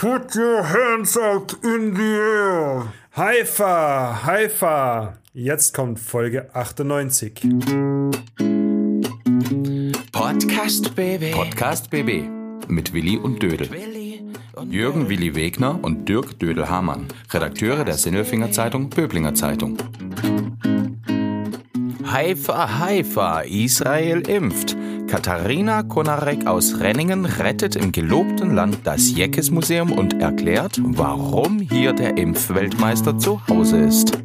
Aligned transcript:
Put 0.00 0.34
your 0.34 0.62
hands 0.62 1.14
up 1.18 1.52
in 1.62 1.94
the 1.94 2.00
air. 2.00 2.86
Haifa, 3.14 4.24
Haifa. 4.24 5.18
Jetzt 5.34 5.74
kommt 5.74 6.00
Folge 6.00 6.48
98. 6.54 7.34
Podcast 10.10 10.94
BB. 10.94 11.32
Podcast 11.32 11.90
BB 11.90 12.22
mit 12.68 12.94
Willi 12.94 13.18
und 13.18 13.42
Dödel. 13.42 13.68
Jürgen 14.70 15.10
Willi 15.10 15.34
Wegner 15.34 15.78
und 15.82 16.08
Dirk 16.08 16.38
Dödel-Hamann, 16.38 17.08
Redakteure 17.30 17.84
der 17.84 17.98
Sinnelfinger 17.98 18.52
Zeitung 18.52 18.88
Böblinger 18.88 19.34
Zeitung. 19.34 19.76
Haifa, 22.10 22.78
Haifa, 22.78 23.42
Israel 23.42 24.26
impft. 24.26 24.74
Katharina 25.10 25.82
Konarek 25.82 26.46
aus 26.46 26.78
Renningen 26.78 27.24
rettet 27.24 27.74
im 27.74 27.90
gelobten 27.90 28.54
Land 28.54 28.78
das 28.84 29.10
Jeckes 29.10 29.50
Museum 29.50 29.90
und 29.90 30.22
erklärt, 30.22 30.80
warum 30.84 31.58
hier 31.58 31.92
der 31.92 32.16
Impfweltmeister 32.16 33.18
zu 33.18 33.44
Hause 33.48 33.78
ist. 33.78 34.16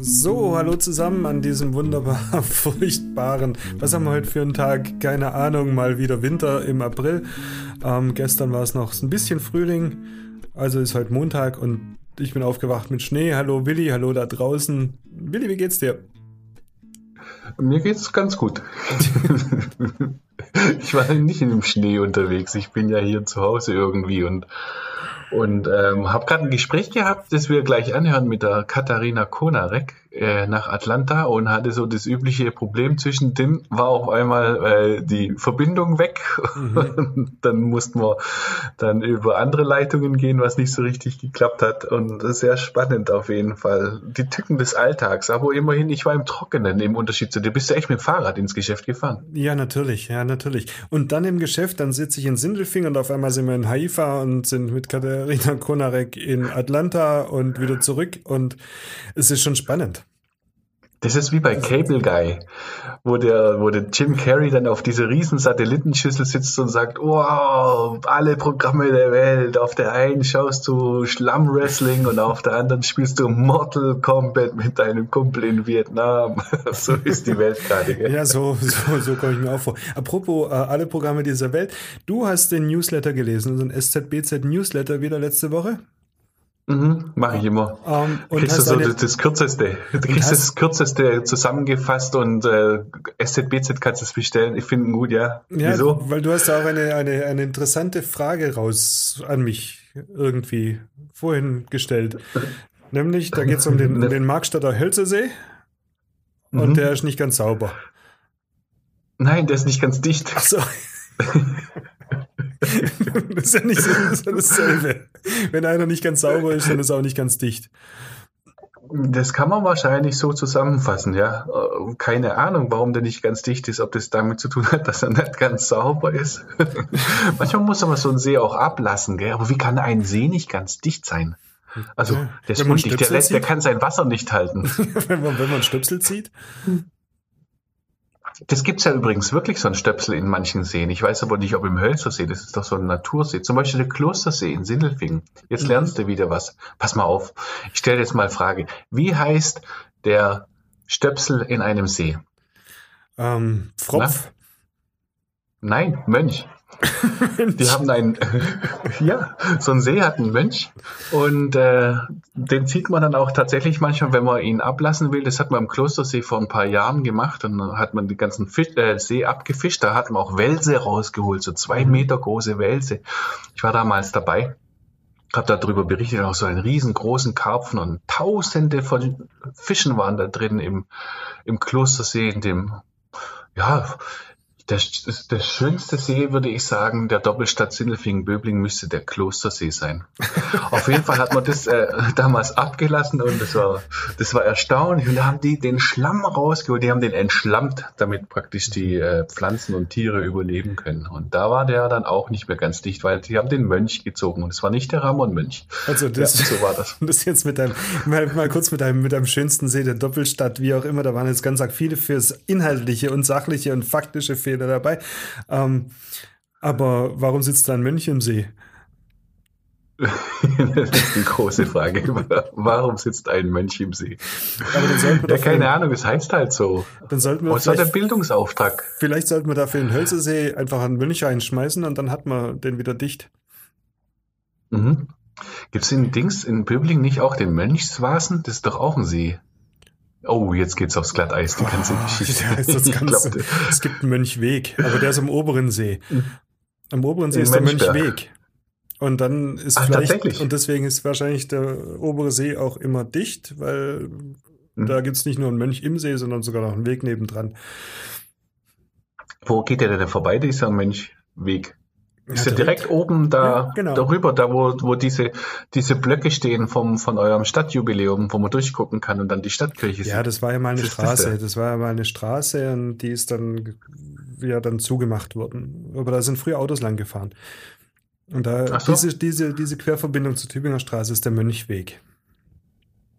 So, 0.00 0.56
hallo 0.56 0.76
zusammen 0.76 1.26
an 1.26 1.42
diesem 1.42 1.74
wunderbar 1.74 2.16
furchtbaren, 2.42 3.58
was 3.78 3.92
haben 3.92 4.04
wir 4.04 4.12
heute 4.12 4.26
für 4.26 4.40
einen 4.40 4.54
Tag? 4.54 4.98
Keine 5.00 5.34
Ahnung, 5.34 5.74
mal 5.74 5.98
wieder 5.98 6.22
Winter 6.22 6.64
im 6.64 6.80
April. 6.80 7.24
Ähm, 7.84 8.14
gestern 8.14 8.50
war 8.50 8.62
es 8.62 8.72
noch 8.72 8.94
ein 9.02 9.10
bisschen 9.10 9.40
Frühling, 9.40 9.98
also 10.54 10.80
ist 10.80 10.94
heute 10.94 11.12
Montag 11.12 11.60
und 11.60 11.98
ich 12.18 12.32
bin 12.32 12.42
aufgewacht 12.42 12.90
mit 12.90 13.02
Schnee. 13.02 13.34
Hallo 13.34 13.66
Willi, 13.66 13.88
hallo 13.88 14.14
da 14.14 14.24
draußen. 14.24 14.94
Willi, 15.04 15.50
wie 15.50 15.58
geht's 15.58 15.78
dir? 15.78 15.98
Mir 17.58 17.80
geht's 17.80 18.12
ganz 18.12 18.36
gut. 18.36 18.62
ich 20.80 20.94
war 20.94 21.12
nicht 21.14 21.42
in 21.42 21.50
dem 21.50 21.62
Schnee 21.62 21.98
unterwegs. 21.98 22.54
Ich 22.54 22.70
bin 22.70 22.88
ja 22.88 22.98
hier 22.98 23.24
zu 23.24 23.40
Hause 23.40 23.72
irgendwie 23.74 24.24
und 24.24 24.46
und 25.30 25.68
ähm, 25.68 26.12
habe 26.12 26.26
gerade 26.26 26.44
ein 26.44 26.50
Gespräch 26.50 26.90
gehabt, 26.90 27.32
das 27.32 27.48
wir 27.48 27.62
gleich 27.62 27.94
anhören 27.94 28.26
mit 28.26 28.42
der 28.42 28.64
Katharina 28.64 29.24
Konarek 29.24 29.94
äh, 30.12 30.46
nach 30.48 30.68
Atlanta 30.68 31.24
und 31.24 31.48
hatte 31.48 31.70
so 31.70 31.86
das 31.86 32.06
übliche 32.06 32.50
Problem 32.50 32.98
zwischen 32.98 33.34
denen 33.34 33.62
war 33.70 33.88
auf 33.88 34.08
einmal 34.08 34.66
äh, 34.66 35.02
die 35.02 35.34
Verbindung 35.36 35.98
weg. 35.98 36.20
Mhm. 36.56 37.36
dann 37.40 37.60
mussten 37.60 38.00
wir 38.00 38.16
dann 38.76 39.02
über 39.02 39.38
andere 39.38 39.62
Leitungen 39.62 40.16
gehen, 40.16 40.40
was 40.40 40.56
nicht 40.56 40.72
so 40.72 40.82
richtig 40.82 41.18
geklappt 41.18 41.62
hat. 41.62 41.84
Und 41.84 42.22
sehr 42.34 42.56
spannend 42.56 43.10
auf 43.10 43.28
jeden 43.28 43.56
Fall. 43.56 44.00
Die 44.04 44.28
Tücken 44.28 44.58
des 44.58 44.74
Alltags. 44.74 45.30
Aber 45.30 45.52
immerhin, 45.54 45.88
ich 45.90 46.04
war 46.04 46.14
im 46.14 46.24
Trockenen 46.24 46.80
im 46.80 46.96
Unterschied 46.96 47.32
zu 47.32 47.40
dir. 47.40 47.52
Bist 47.52 47.70
du 47.70 47.74
echt 47.74 47.88
mit 47.88 48.00
dem 48.00 48.02
Fahrrad 48.02 48.36
ins 48.36 48.54
Geschäft 48.54 48.86
gefahren? 48.86 49.24
Ja, 49.32 49.54
natürlich, 49.54 50.08
ja, 50.08 50.24
natürlich. 50.24 50.66
Und 50.88 51.12
dann 51.12 51.24
im 51.24 51.38
Geschäft, 51.38 51.78
dann 51.78 51.92
sitze 51.92 52.20
ich 52.20 52.26
in 52.26 52.36
Sindelfingen 52.36 52.88
und 52.88 52.96
auf 52.96 53.10
einmal 53.10 53.30
sind 53.30 53.46
wir 53.46 53.54
in 53.54 53.68
Haifa 53.68 54.20
und 54.22 54.46
sind 54.46 54.72
mit 54.72 54.88
Katharina 54.88 55.54
Konarek 55.54 56.16
in 56.16 56.50
Atlanta 56.50 57.22
und 57.22 57.60
wieder 57.60 57.78
zurück. 57.80 58.18
Und 58.24 58.56
es 59.14 59.30
ist 59.30 59.42
schon 59.42 59.54
spannend. 59.54 59.99
Das 61.02 61.16
ist 61.16 61.32
wie 61.32 61.40
bei 61.40 61.54
Cable 61.54 62.00
Guy, 62.00 62.40
wo 63.04 63.16
der, 63.16 63.58
wo 63.58 63.70
der 63.70 63.86
Jim 63.90 64.18
Carrey 64.18 64.50
dann 64.50 64.66
auf 64.66 64.82
dieser 64.82 65.08
riesen 65.08 65.38
Satellitenschüssel 65.38 66.26
sitzt 66.26 66.58
und 66.58 66.68
sagt, 66.68 66.98
wow, 66.98 67.98
alle 68.04 68.36
Programme 68.36 68.92
der 68.92 69.10
Welt. 69.10 69.56
Auf 69.56 69.74
der 69.74 69.92
einen 69.92 70.24
schaust 70.24 70.68
du 70.68 71.06
Schlamm-Wrestling 71.06 72.04
und 72.04 72.18
auf 72.18 72.42
der 72.42 72.52
anderen 72.52 72.82
spielst 72.82 73.18
du 73.18 73.30
Mortal 73.30 73.94
Kombat 74.02 74.54
mit 74.54 74.78
deinem 74.78 75.10
Kumpel 75.10 75.44
in 75.44 75.66
Vietnam. 75.66 76.42
so 76.72 76.96
ist 77.02 77.26
die 77.26 77.38
Welt 77.38 77.58
gerade. 77.66 77.96
Ja, 78.10 78.26
so, 78.26 78.58
so, 78.60 78.98
so 78.98 79.14
komme 79.14 79.32
ich 79.32 79.38
mir 79.38 79.52
auch 79.52 79.60
vor. 79.60 79.76
Apropos 79.94 80.50
äh, 80.50 80.54
alle 80.54 80.86
Programme 80.86 81.22
dieser 81.22 81.54
Welt. 81.54 81.72
Du 82.04 82.26
hast 82.26 82.52
den 82.52 82.66
Newsletter 82.66 83.14
gelesen, 83.14 83.58
ein 83.58 83.70
SZBZ 83.70 84.44
Newsletter 84.44 85.00
wieder 85.00 85.18
letzte 85.18 85.50
Woche. 85.50 85.78
Mhm, 86.70 87.12
Mache 87.16 87.38
ich 87.38 87.44
immer. 87.44 87.78
Um, 87.84 87.92
ähm, 87.92 88.18
und 88.28 88.38
kriegst 88.38 88.58
du 88.58 88.62
so 88.62 88.74
eine, 88.74 88.94
das, 88.94 89.18
kürzeste, 89.18 89.76
du 89.92 90.00
kriegst 90.00 90.30
das 90.30 90.54
kürzeste 90.54 91.24
zusammengefasst 91.24 92.14
und 92.14 92.44
äh, 92.44 92.84
SZBZ 93.18 93.80
kannst 93.80 94.02
du 94.02 94.04
es 94.04 94.12
bestellen. 94.12 94.56
Ich 94.56 94.64
finde 94.64 94.86
ihn 94.86 94.92
gut, 94.92 95.10
ja. 95.10 95.42
Ja, 95.50 95.72
Wieso? 95.72 96.00
weil 96.08 96.22
du 96.22 96.32
hast 96.32 96.48
auch 96.48 96.64
eine, 96.64 96.94
eine, 96.94 97.24
eine 97.24 97.42
interessante 97.42 98.02
Frage 98.02 98.54
raus 98.54 99.20
an 99.26 99.42
mich 99.42 99.80
irgendwie 100.14 100.80
vorhin 101.12 101.66
gestellt. 101.70 102.18
Nämlich, 102.92 103.32
da 103.32 103.44
geht 103.44 103.58
es 103.58 103.66
um 103.66 103.76
den, 103.76 104.02
um 104.02 104.08
den 104.08 104.24
Markstadter 104.24 104.78
Hölzersee 104.78 105.30
und 106.52 106.70
mhm. 106.70 106.74
der 106.74 106.92
ist 106.92 107.02
nicht 107.02 107.18
ganz 107.18 107.36
sauber. 107.36 107.72
Nein, 109.18 109.48
der 109.48 109.56
ist 109.56 109.66
nicht 109.66 109.80
ganz 109.80 110.00
dicht. 110.00 110.32
Ach 110.36 110.40
so. 110.40 110.58
das 113.34 113.44
ist 113.44 113.54
ja 113.54 113.64
nicht 113.64 113.80
so, 113.80 113.90
das 113.90 114.12
ist 114.12 114.26
ja 114.26 114.32
dasselbe. 114.32 115.06
Wenn 115.50 115.64
einer 115.64 115.86
nicht 115.86 116.02
ganz 116.02 116.20
sauber 116.20 116.54
ist, 116.54 116.68
dann 116.68 116.78
ist 116.78 116.90
er 116.90 116.96
auch 116.96 117.02
nicht 117.02 117.16
ganz 117.16 117.38
dicht. 117.38 117.70
Das 118.92 119.32
kann 119.32 119.48
man 119.48 119.62
wahrscheinlich 119.62 120.18
so 120.18 120.32
zusammenfassen, 120.32 121.14
ja. 121.14 121.46
Keine 121.98 122.36
Ahnung, 122.36 122.72
warum 122.72 122.92
der 122.92 123.02
nicht 123.02 123.22
ganz 123.22 123.42
dicht 123.42 123.68
ist, 123.68 123.80
ob 123.80 123.92
das 123.92 124.10
damit 124.10 124.40
zu 124.40 124.48
tun 124.48 124.66
hat, 124.72 124.88
dass 124.88 125.02
er 125.02 125.10
nicht 125.10 125.38
ganz 125.38 125.68
sauber 125.68 126.12
ist. 126.12 126.44
Manchmal 127.38 127.62
muss 127.62 127.86
man 127.86 127.96
so 127.96 128.08
einen 128.08 128.18
See 128.18 128.38
auch 128.38 128.54
ablassen, 128.54 129.16
gell? 129.16 129.32
aber 129.32 129.48
wie 129.48 129.58
kann 129.58 129.78
ein 129.78 130.02
See 130.02 130.28
nicht 130.28 130.48
ganz 130.48 130.78
dicht 130.78 131.06
sein? 131.06 131.36
Also, 131.94 132.16
der 132.48 132.56
ist 132.56 132.62
undicht, 132.62 133.00
der, 133.00 133.20
der, 133.20 133.40
kann 133.40 133.60
sein 133.60 133.80
Wasser 133.80 134.04
nicht 134.04 134.32
halten. 134.32 134.68
wenn, 135.06 135.22
man, 135.22 135.38
wenn 135.38 135.50
man 135.50 135.62
Stöpsel 135.62 136.00
zieht? 136.00 136.32
Das 138.46 138.64
gibt's 138.64 138.84
ja 138.84 138.92
übrigens 138.92 139.32
wirklich, 139.32 139.60
so 139.60 139.68
ein 139.68 139.74
Stöpsel 139.74 140.14
in 140.14 140.26
manchen 140.26 140.64
Seen. 140.64 140.90
Ich 140.90 141.02
weiß 141.02 141.22
aber 141.22 141.36
nicht, 141.36 141.54
ob 141.54 141.64
im 141.64 141.78
Hölzersee, 141.78 142.26
das 142.26 142.40
ist 142.42 142.56
doch 142.56 142.64
so 142.64 142.76
ein 142.76 142.86
Natursee. 142.86 143.42
Zum 143.42 143.56
Beispiel 143.56 143.78
der 143.78 143.88
Klostersee 143.88 144.52
in 144.52 144.64
Sindelfingen. 144.64 145.22
Jetzt 145.48 145.64
mhm. 145.64 145.68
lernst 145.68 145.98
du 145.98 146.06
wieder 146.06 146.30
was. 146.30 146.56
Pass 146.78 146.94
mal 146.94 147.04
auf. 147.04 147.34
Ich 147.72 147.78
stelle 147.78 147.98
jetzt 147.98 148.14
mal 148.14 148.30
Frage. 148.30 148.66
Wie 148.90 149.14
heißt 149.14 149.60
der 150.04 150.46
Stöpsel 150.86 151.42
in 151.42 151.60
einem 151.60 151.86
See? 151.86 152.18
Ähm, 153.18 153.72
Fropf. 153.76 154.32
Na? 155.60 155.76
Nein, 155.76 156.02
Mönch. 156.06 156.48
Die 157.38 157.70
haben 157.70 157.90
einen, 157.90 158.16
ja, 159.00 159.36
so 159.58 159.72
ein 159.72 159.80
See 159.80 160.00
hat 160.00 160.18
einen 160.18 160.32
Mönch 160.32 160.72
und 161.10 161.54
äh, 161.56 161.94
den 162.34 162.66
zieht 162.66 162.88
man 162.88 163.02
dann 163.02 163.14
auch 163.14 163.32
tatsächlich 163.32 163.80
manchmal, 163.80 164.12
wenn 164.12 164.24
man 164.24 164.40
ihn 164.40 164.60
ablassen 164.60 165.12
will. 165.12 165.22
Das 165.22 165.40
hat 165.40 165.50
man 165.50 165.62
im 165.62 165.68
Klostersee 165.68 166.22
vor 166.22 166.38
ein 166.38 166.48
paar 166.48 166.64
Jahren 166.64 167.04
gemacht 167.04 167.44
und 167.44 167.58
dann 167.58 167.78
hat 167.78 167.94
man 167.94 168.08
den 168.08 168.16
ganzen 168.16 168.46
Fisch, 168.46 168.76
äh, 168.76 168.98
See 168.98 169.24
abgefischt. 169.24 169.82
Da 169.82 169.94
hat 169.94 170.10
man 170.10 170.22
auch 170.22 170.38
Wälse 170.38 170.76
rausgeholt, 170.76 171.42
so 171.42 171.52
zwei 171.52 171.84
mhm. 171.84 171.90
Meter 171.92 172.16
große 172.16 172.58
Wälse. 172.58 173.00
Ich 173.54 173.62
war 173.62 173.72
damals 173.72 174.12
dabei 174.12 174.56
habe 175.34 175.46
darüber 175.46 175.84
berichtet, 175.84 176.20
auch 176.22 176.34
so 176.34 176.46
einen 176.46 176.58
riesengroßen 176.58 177.34
Karpfen 177.34 177.78
und 177.78 178.00
tausende 178.08 178.82
von 178.82 179.28
Fischen 179.54 179.96
waren 179.96 180.16
da 180.16 180.26
drin 180.26 180.58
im, 180.58 180.86
im 181.44 181.60
Klostersee, 181.60 182.28
in 182.28 182.40
dem, 182.40 182.72
ja, 183.54 183.86
der, 184.70 184.78
der 185.30 185.40
schönste 185.40 185.98
See, 185.98 186.32
würde 186.32 186.48
ich 186.48 186.64
sagen, 186.64 187.08
der 187.08 187.18
Doppelstadt 187.18 187.72
Sindelfingen-Böbling 187.72 188.56
müsste 188.58 188.88
der 188.88 189.00
Klostersee 189.00 189.70
sein. 189.70 190.04
Auf 190.70 190.86
jeden 190.88 191.02
Fall 191.02 191.18
hat 191.18 191.34
man 191.34 191.44
das 191.44 191.66
äh, 191.66 191.88
damals 192.16 192.56
abgelassen 192.56 193.20
und 193.20 193.40
das 193.40 193.54
war, 193.54 193.82
das 194.18 194.32
war 194.34 194.44
erstaunlich. 194.44 195.08
Und 195.08 195.16
da 195.16 195.24
haben 195.24 195.40
die 195.40 195.58
den 195.58 195.80
Schlamm 195.80 196.24
rausgeholt, 196.24 196.82
die 196.82 196.90
haben 196.90 197.00
den 197.00 197.12
entschlammt, 197.12 197.84
damit 197.96 198.28
praktisch 198.28 198.70
die 198.70 198.94
äh, 198.94 199.26
Pflanzen 199.26 199.74
und 199.74 199.90
Tiere 199.90 200.20
überleben 200.20 200.76
können. 200.76 201.06
Und 201.06 201.34
da 201.34 201.50
war 201.50 201.66
der 201.66 201.88
dann 201.88 202.04
auch 202.04 202.30
nicht 202.30 202.46
mehr 202.46 202.56
ganz 202.56 202.80
dicht, 202.80 203.02
weil 203.02 203.20
die 203.20 203.38
haben 203.38 203.48
den 203.48 203.64
Mönch 203.64 204.04
gezogen 204.04 204.42
und 204.44 204.52
es 204.52 204.62
war 204.62 204.70
nicht 204.70 204.92
der 204.92 205.02
Ramon-Mönch. 205.02 205.66
Also 205.88 206.08
das, 206.08 206.38
ja, 206.38 206.46
so 206.46 206.62
war 206.62 206.74
das. 206.74 206.96
Das 207.10 207.24
jetzt 207.24 207.44
mit 207.44 207.58
deinem, 207.58 207.74
mal, 208.06 208.26
mal 208.34 208.48
kurz 208.48 208.70
mit 208.70 208.80
deinem, 208.80 209.02
mit 209.02 209.12
deinem 209.12 209.26
schönsten 209.26 209.68
See 209.68 209.82
der 209.82 209.94
Doppelstadt, 209.94 210.60
wie 210.60 210.74
auch 210.74 210.84
immer, 210.84 211.02
da 211.02 211.12
waren 211.12 211.26
jetzt 211.26 211.42
ganz 211.42 211.60
viele 211.72 211.96
fürs 211.96 212.38
Inhaltliche 212.46 213.10
und 213.10 213.24
Sachliche 213.24 213.72
und 213.72 213.84
Faktische 213.84 214.36
Fehler 214.36 214.59
Fehler 214.60 214.66
dabei. 214.66 214.98
Ähm, 215.48 215.86
aber 216.60 217.20
warum 217.20 217.42
sitzt 217.42 217.68
da 217.68 217.74
ein 217.74 217.82
Mönch 217.82 218.08
im 218.08 218.20
See? 218.20 218.48
das 219.98 220.90
ist 220.90 221.16
die 221.16 221.24
große 221.24 221.66
Frage. 221.66 222.02
Warum 222.52 222.96
sitzt 222.96 223.28
ein 223.28 223.50
Mönch 223.50 223.80
im 223.80 223.92
See? 223.92 224.16
ja, 225.28 225.38
keine 225.38 225.68
Ahnung, 225.68 225.92
es 225.92 226.04
heißt 226.06 226.32
halt 226.32 226.52
so. 226.52 226.86
Dann 227.08 227.20
sollten 227.20 227.44
wir 227.44 227.52
Was 227.52 227.66
ist 227.66 227.78
der 227.78 227.84
Bildungsauftrag? 227.84 228.84
Vielleicht 228.98 229.28
sollten 229.28 229.48
wir 229.48 229.54
dafür 229.54 229.80
in 229.80 229.88
den 229.88 229.94
Hölzesee 229.94 230.54
einfach 230.54 230.80
einen 230.80 230.96
Mönch 230.96 231.22
reinschmeißen 231.22 231.84
und 231.84 231.98
dann 231.98 232.10
hat 232.10 232.24
man 232.24 232.60
den 232.60 232.78
wieder 232.78 232.94
dicht. 232.94 233.30
Mhm. 234.70 235.08
Gibt 235.70 235.84
es 235.84 235.92
in 235.92 236.12
Dings 236.12 236.44
in 236.44 236.64
Böbling 236.64 237.00
nicht 237.00 237.20
auch 237.20 237.36
den 237.36 237.52
Mönchswasen? 237.52 238.42
Das 238.42 238.56
ist 238.56 238.66
doch 238.66 238.76
auch 238.76 238.96
ein 238.96 239.04
See. 239.04 239.38
Oh, 240.24 240.52
jetzt 240.52 240.76
geht's 240.76 240.96
aufs 240.96 241.14
Glatteis, 241.14 241.56
die 241.56 241.64
ganze 241.70 241.94
oh, 241.94 242.02
Geschichte. 242.02 242.44
Das 242.56 242.90
ganze, 242.90 243.30
es 243.68 243.80
gibt 243.80 244.02
einen 244.02 244.10
Mönchweg, 244.10 244.76
aber 244.78 244.98
der 244.98 245.10
ist 245.10 245.18
am 245.18 245.30
oberen 245.30 245.70
See. 245.70 246.00
Am 246.90 247.04
oberen 247.04 247.32
See 247.32 247.40
In 247.40 247.44
ist 247.44 247.54
der 247.54 247.62
Mönchweg. 247.62 248.30
Und 248.98 249.20
dann 249.20 249.56
ist 249.56 249.78
Ach, 249.78 249.86
vielleicht, 249.86 250.40
und 250.40 250.52
deswegen 250.52 250.84
ist 250.84 251.04
wahrscheinlich 251.04 251.48
der 251.48 252.00
obere 252.00 252.30
See 252.30 252.56
auch 252.56 252.76
immer 252.76 253.02
dicht, 253.02 253.58
weil 253.58 254.10
hm. 254.76 254.86
da 254.86 255.00
gibt's 255.00 255.24
nicht 255.24 255.38
nur 255.38 255.48
einen 255.48 255.56
Mönch 255.56 255.82
im 255.82 255.98
See, 255.98 256.16
sondern 256.16 256.42
sogar 256.42 256.60
noch 256.60 256.74
einen 256.74 256.84
Weg 256.84 257.02
nebendran. 257.02 257.56
Wo 259.46 259.62
geht 259.62 259.80
der 259.80 259.96
denn 259.96 260.06
vorbei, 260.06 260.38
dieser 260.38 260.70
Mönchweg? 260.70 261.78
Ist 262.32 262.46
ja, 262.46 262.52
direkt, 262.52 262.80
direkt 262.82 262.90
oben 262.90 263.30
da 263.30 263.44
ja, 263.44 263.72
genau. 263.74 263.94
darüber, 263.94 264.32
da 264.32 264.52
wo, 264.52 264.74
wo 264.80 264.94
diese, 264.94 265.32
diese 265.74 265.96
Blöcke 265.96 266.30
stehen 266.30 266.68
vom, 266.68 266.98
von 266.98 267.18
eurem 267.18 267.44
Stadtjubiläum, 267.44 268.32
wo 268.32 268.38
man 268.38 268.50
durchgucken 268.50 269.00
kann 269.00 269.20
und 269.20 269.28
dann 269.28 269.42
die 269.42 269.50
Stadtkirche 269.50 270.04
sieht. 270.04 270.12
Ja, 270.12 270.22
das 270.22 270.42
war 270.42 270.52
ja 270.52 270.58
mal 270.58 270.70
eine 270.70 270.84
Straße. 270.84 271.30
Das, 271.32 271.40
das 271.40 271.56
war 271.56 271.70
ja 271.72 271.76
mal 271.76 271.90
eine 271.90 272.04
Straße 272.04 272.72
und 272.72 272.98
die 272.98 273.10
ist 273.10 273.30
dann 273.30 273.74
ja 274.40 274.60
dann 274.60 274.78
zugemacht 274.78 275.36
worden. 275.36 275.92
Aber 275.96 276.10
da 276.10 276.22
sind 276.22 276.38
früher 276.38 276.58
Autos 276.58 276.80
lang 276.80 276.96
gefahren. 276.96 277.34
Und 278.32 278.46
da 278.46 278.78
so. 278.80 278.92
diese, 278.92 279.16
diese, 279.16 279.54
diese 279.54 279.76
Querverbindung 279.76 280.36
zur 280.36 280.48
Tübinger 280.48 280.78
Straße 280.78 281.12
ist 281.12 281.24
der 281.24 281.32
Mönchweg. 281.32 282.00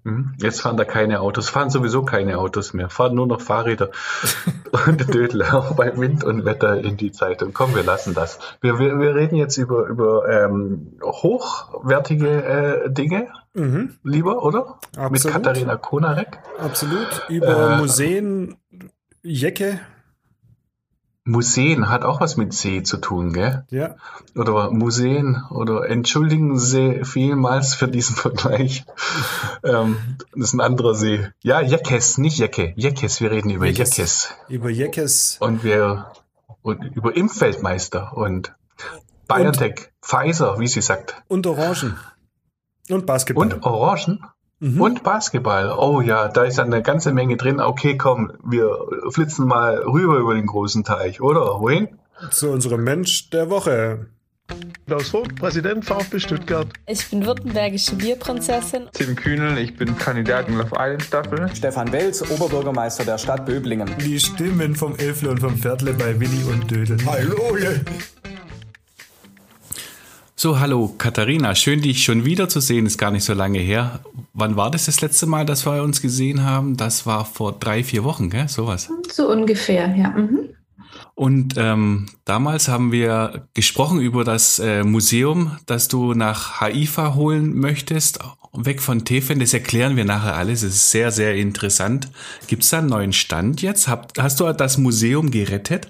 Hm? 0.03 0.33
Jetzt 0.37 0.61
fahren 0.61 0.77
da 0.77 0.85
keine 0.85 1.21
Autos, 1.21 1.49
fahren 1.49 1.69
sowieso 1.69 2.03
keine 2.03 2.39
Autos 2.39 2.73
mehr, 2.73 2.89
fahren 2.89 3.13
nur 3.13 3.27
noch 3.27 3.39
Fahrräder 3.39 3.91
und 4.87 5.13
Dödel 5.13 5.43
auch 5.43 5.75
bei 5.75 5.95
Wind 5.95 6.23
und 6.23 6.43
Wetter 6.43 6.79
in 6.79 6.97
die 6.97 7.11
Zeitung. 7.11 7.53
Komm, 7.53 7.75
wir 7.75 7.83
lassen 7.83 8.15
das. 8.15 8.39
Wir, 8.61 8.79
wir, 8.79 8.99
wir 8.99 9.13
reden 9.13 9.35
jetzt 9.35 9.57
über, 9.57 9.85
über 9.85 10.27
ähm, 10.27 10.97
hochwertige 11.03 12.43
äh, 12.43 12.89
Dinge, 12.91 13.27
mhm. 13.53 13.95
lieber, 14.03 14.43
oder? 14.43 14.79
Absolut. 14.97 15.11
Mit 15.11 15.27
Katharina 15.27 15.75
Konarek. 15.75 16.39
Absolut. 16.57 17.25
Über 17.29 17.73
äh, 17.73 17.77
Museen, 17.77 18.57
Jecke, 19.21 19.79
Museen 21.31 21.89
hat 21.89 22.03
auch 22.03 22.19
was 22.19 22.37
mit 22.37 22.53
See 22.53 22.83
zu 22.83 22.97
tun, 22.97 23.33
gell? 23.33 23.65
Ja. 23.69 23.95
Oder 24.35 24.71
Museen 24.71 25.41
oder 25.49 25.89
entschuldigen 25.89 26.59
Sie 26.59 27.03
vielmals 27.05 27.73
für 27.73 27.87
diesen 27.87 28.15
Vergleich. 28.25 28.85
ähm, 29.63 29.97
das 30.33 30.49
ist 30.49 30.53
ein 30.53 30.61
anderer 30.61 30.93
See. 30.93 31.27
Ja, 31.41 31.61
Jeckes, 31.61 32.17
nicht 32.17 32.37
Jecke. 32.37 32.73
Jeckes, 32.75 33.21
wir 33.21 33.31
reden 33.31 33.49
über 33.49 33.65
Jeckes. 33.65 33.97
Jeckes. 33.97 34.35
Über 34.49 34.69
Jeckes. 34.69 35.37
Und 35.39 35.63
wir 35.63 36.11
und 36.61 36.83
über 36.95 37.15
Impfweltmeister 37.15 38.15
und 38.15 38.53
BioNTech, 39.27 39.91
Pfizer, 40.01 40.59
wie 40.59 40.67
sie 40.67 40.81
sagt. 40.81 41.23
Und 41.27 41.47
Orangen. 41.47 41.97
Und 42.89 43.05
Basketball. 43.05 43.45
Und 43.53 43.63
Orangen? 43.63 44.23
Mhm. 44.61 44.79
Und 44.79 45.03
Basketball. 45.03 45.75
Oh 45.75 46.01
ja, 46.01 46.27
da 46.27 46.43
ist 46.43 46.59
eine 46.59 46.83
ganze 46.83 47.11
Menge 47.11 47.35
drin. 47.35 47.59
Okay, 47.59 47.97
komm, 47.97 48.31
wir 48.43 48.69
flitzen 49.09 49.47
mal 49.47 49.79
rüber 49.79 50.17
über 50.17 50.35
den 50.35 50.45
großen 50.45 50.83
Teich, 50.83 51.19
oder? 51.19 51.59
Wohin? 51.59 51.87
Zu 52.29 52.51
unserem 52.51 52.83
Mensch 52.83 53.31
der 53.31 53.49
Woche. 53.49 54.05
Klaus 54.85 55.09
Vogt, 55.09 55.35
Präsident 55.37 55.83
VfB 55.83 56.19
Stuttgart. 56.19 56.67
Ich 56.85 57.09
bin 57.09 57.25
württembergische 57.25 57.95
Bierprinzessin. 57.95 58.83
Tim 58.93 59.15
Kühnel, 59.15 59.57
ich 59.57 59.75
bin 59.77 59.97
Kandidat 59.97 60.47
in 60.47 60.57
Love 60.57 60.75
Island 60.77 61.03
Staffel. 61.03 61.49
Stefan 61.55 61.91
Welz, 61.91 62.21
Oberbürgermeister 62.29 63.03
der 63.03 63.17
Stadt 63.17 63.47
Böblingen. 63.47 63.89
Die 63.99 64.19
Stimmen 64.19 64.75
vom 64.75 64.95
Elfle 64.95 65.31
und 65.31 65.39
vom 65.39 65.57
Viertle 65.57 65.93
bei 65.93 66.19
Willi 66.19 66.43
und 66.43 66.69
Dödel. 66.69 66.97
Hallo! 67.07 67.57
So, 70.35 70.59
hallo 70.59 70.93
Katharina, 70.97 71.55
schön 71.55 71.81
dich 71.81 72.03
schon 72.03 72.25
wieder 72.25 72.49
zu 72.49 72.61
sehen, 72.61 72.85
ist 72.87 72.97
gar 72.97 73.11
nicht 73.11 73.23
so 73.23 73.33
lange 73.33 73.59
her. 73.59 73.99
Wann 74.33 74.55
war 74.55 74.71
das 74.71 74.85
das 74.85 75.01
letzte 75.01 75.25
Mal, 75.25 75.45
dass 75.45 75.65
wir 75.65 75.83
uns 75.83 76.01
gesehen 76.01 76.43
haben? 76.43 76.77
Das 76.77 77.05
war 77.05 77.25
vor 77.25 77.53
drei, 77.53 77.83
vier 77.83 78.03
Wochen, 78.03 78.29
gell? 78.29 78.47
Sowas. 78.47 78.89
So 79.11 79.29
ungefähr, 79.29 79.95
ja. 79.95 80.09
Mhm. 80.11 80.49
Und 81.15 81.55
ähm, 81.57 82.07
damals 82.25 82.67
haben 82.67 82.91
wir 82.91 83.47
gesprochen 83.53 83.99
über 83.99 84.23
das 84.23 84.59
äh, 84.59 84.83
Museum, 84.83 85.57
das 85.65 85.87
du 85.87 86.13
nach 86.13 86.61
Haifa 86.61 87.15
holen 87.15 87.53
möchtest, 87.57 88.19
weg 88.53 88.81
von 88.81 89.05
Tefen. 89.05 89.39
Das 89.39 89.53
erklären 89.53 89.95
wir 89.95 90.05
nachher 90.05 90.35
alles. 90.35 90.63
Es 90.63 90.75
ist 90.75 90.91
sehr, 90.91 91.11
sehr 91.11 91.35
interessant. 91.35 92.09
Gibt 92.47 92.63
es 92.63 92.69
da 92.69 92.79
einen 92.79 92.87
neuen 92.87 93.13
Stand 93.13 93.61
jetzt? 93.61 93.87
Hab, 93.87 94.13
hast 94.17 94.39
du 94.39 94.51
das 94.53 94.77
Museum 94.77 95.31
gerettet? 95.31 95.89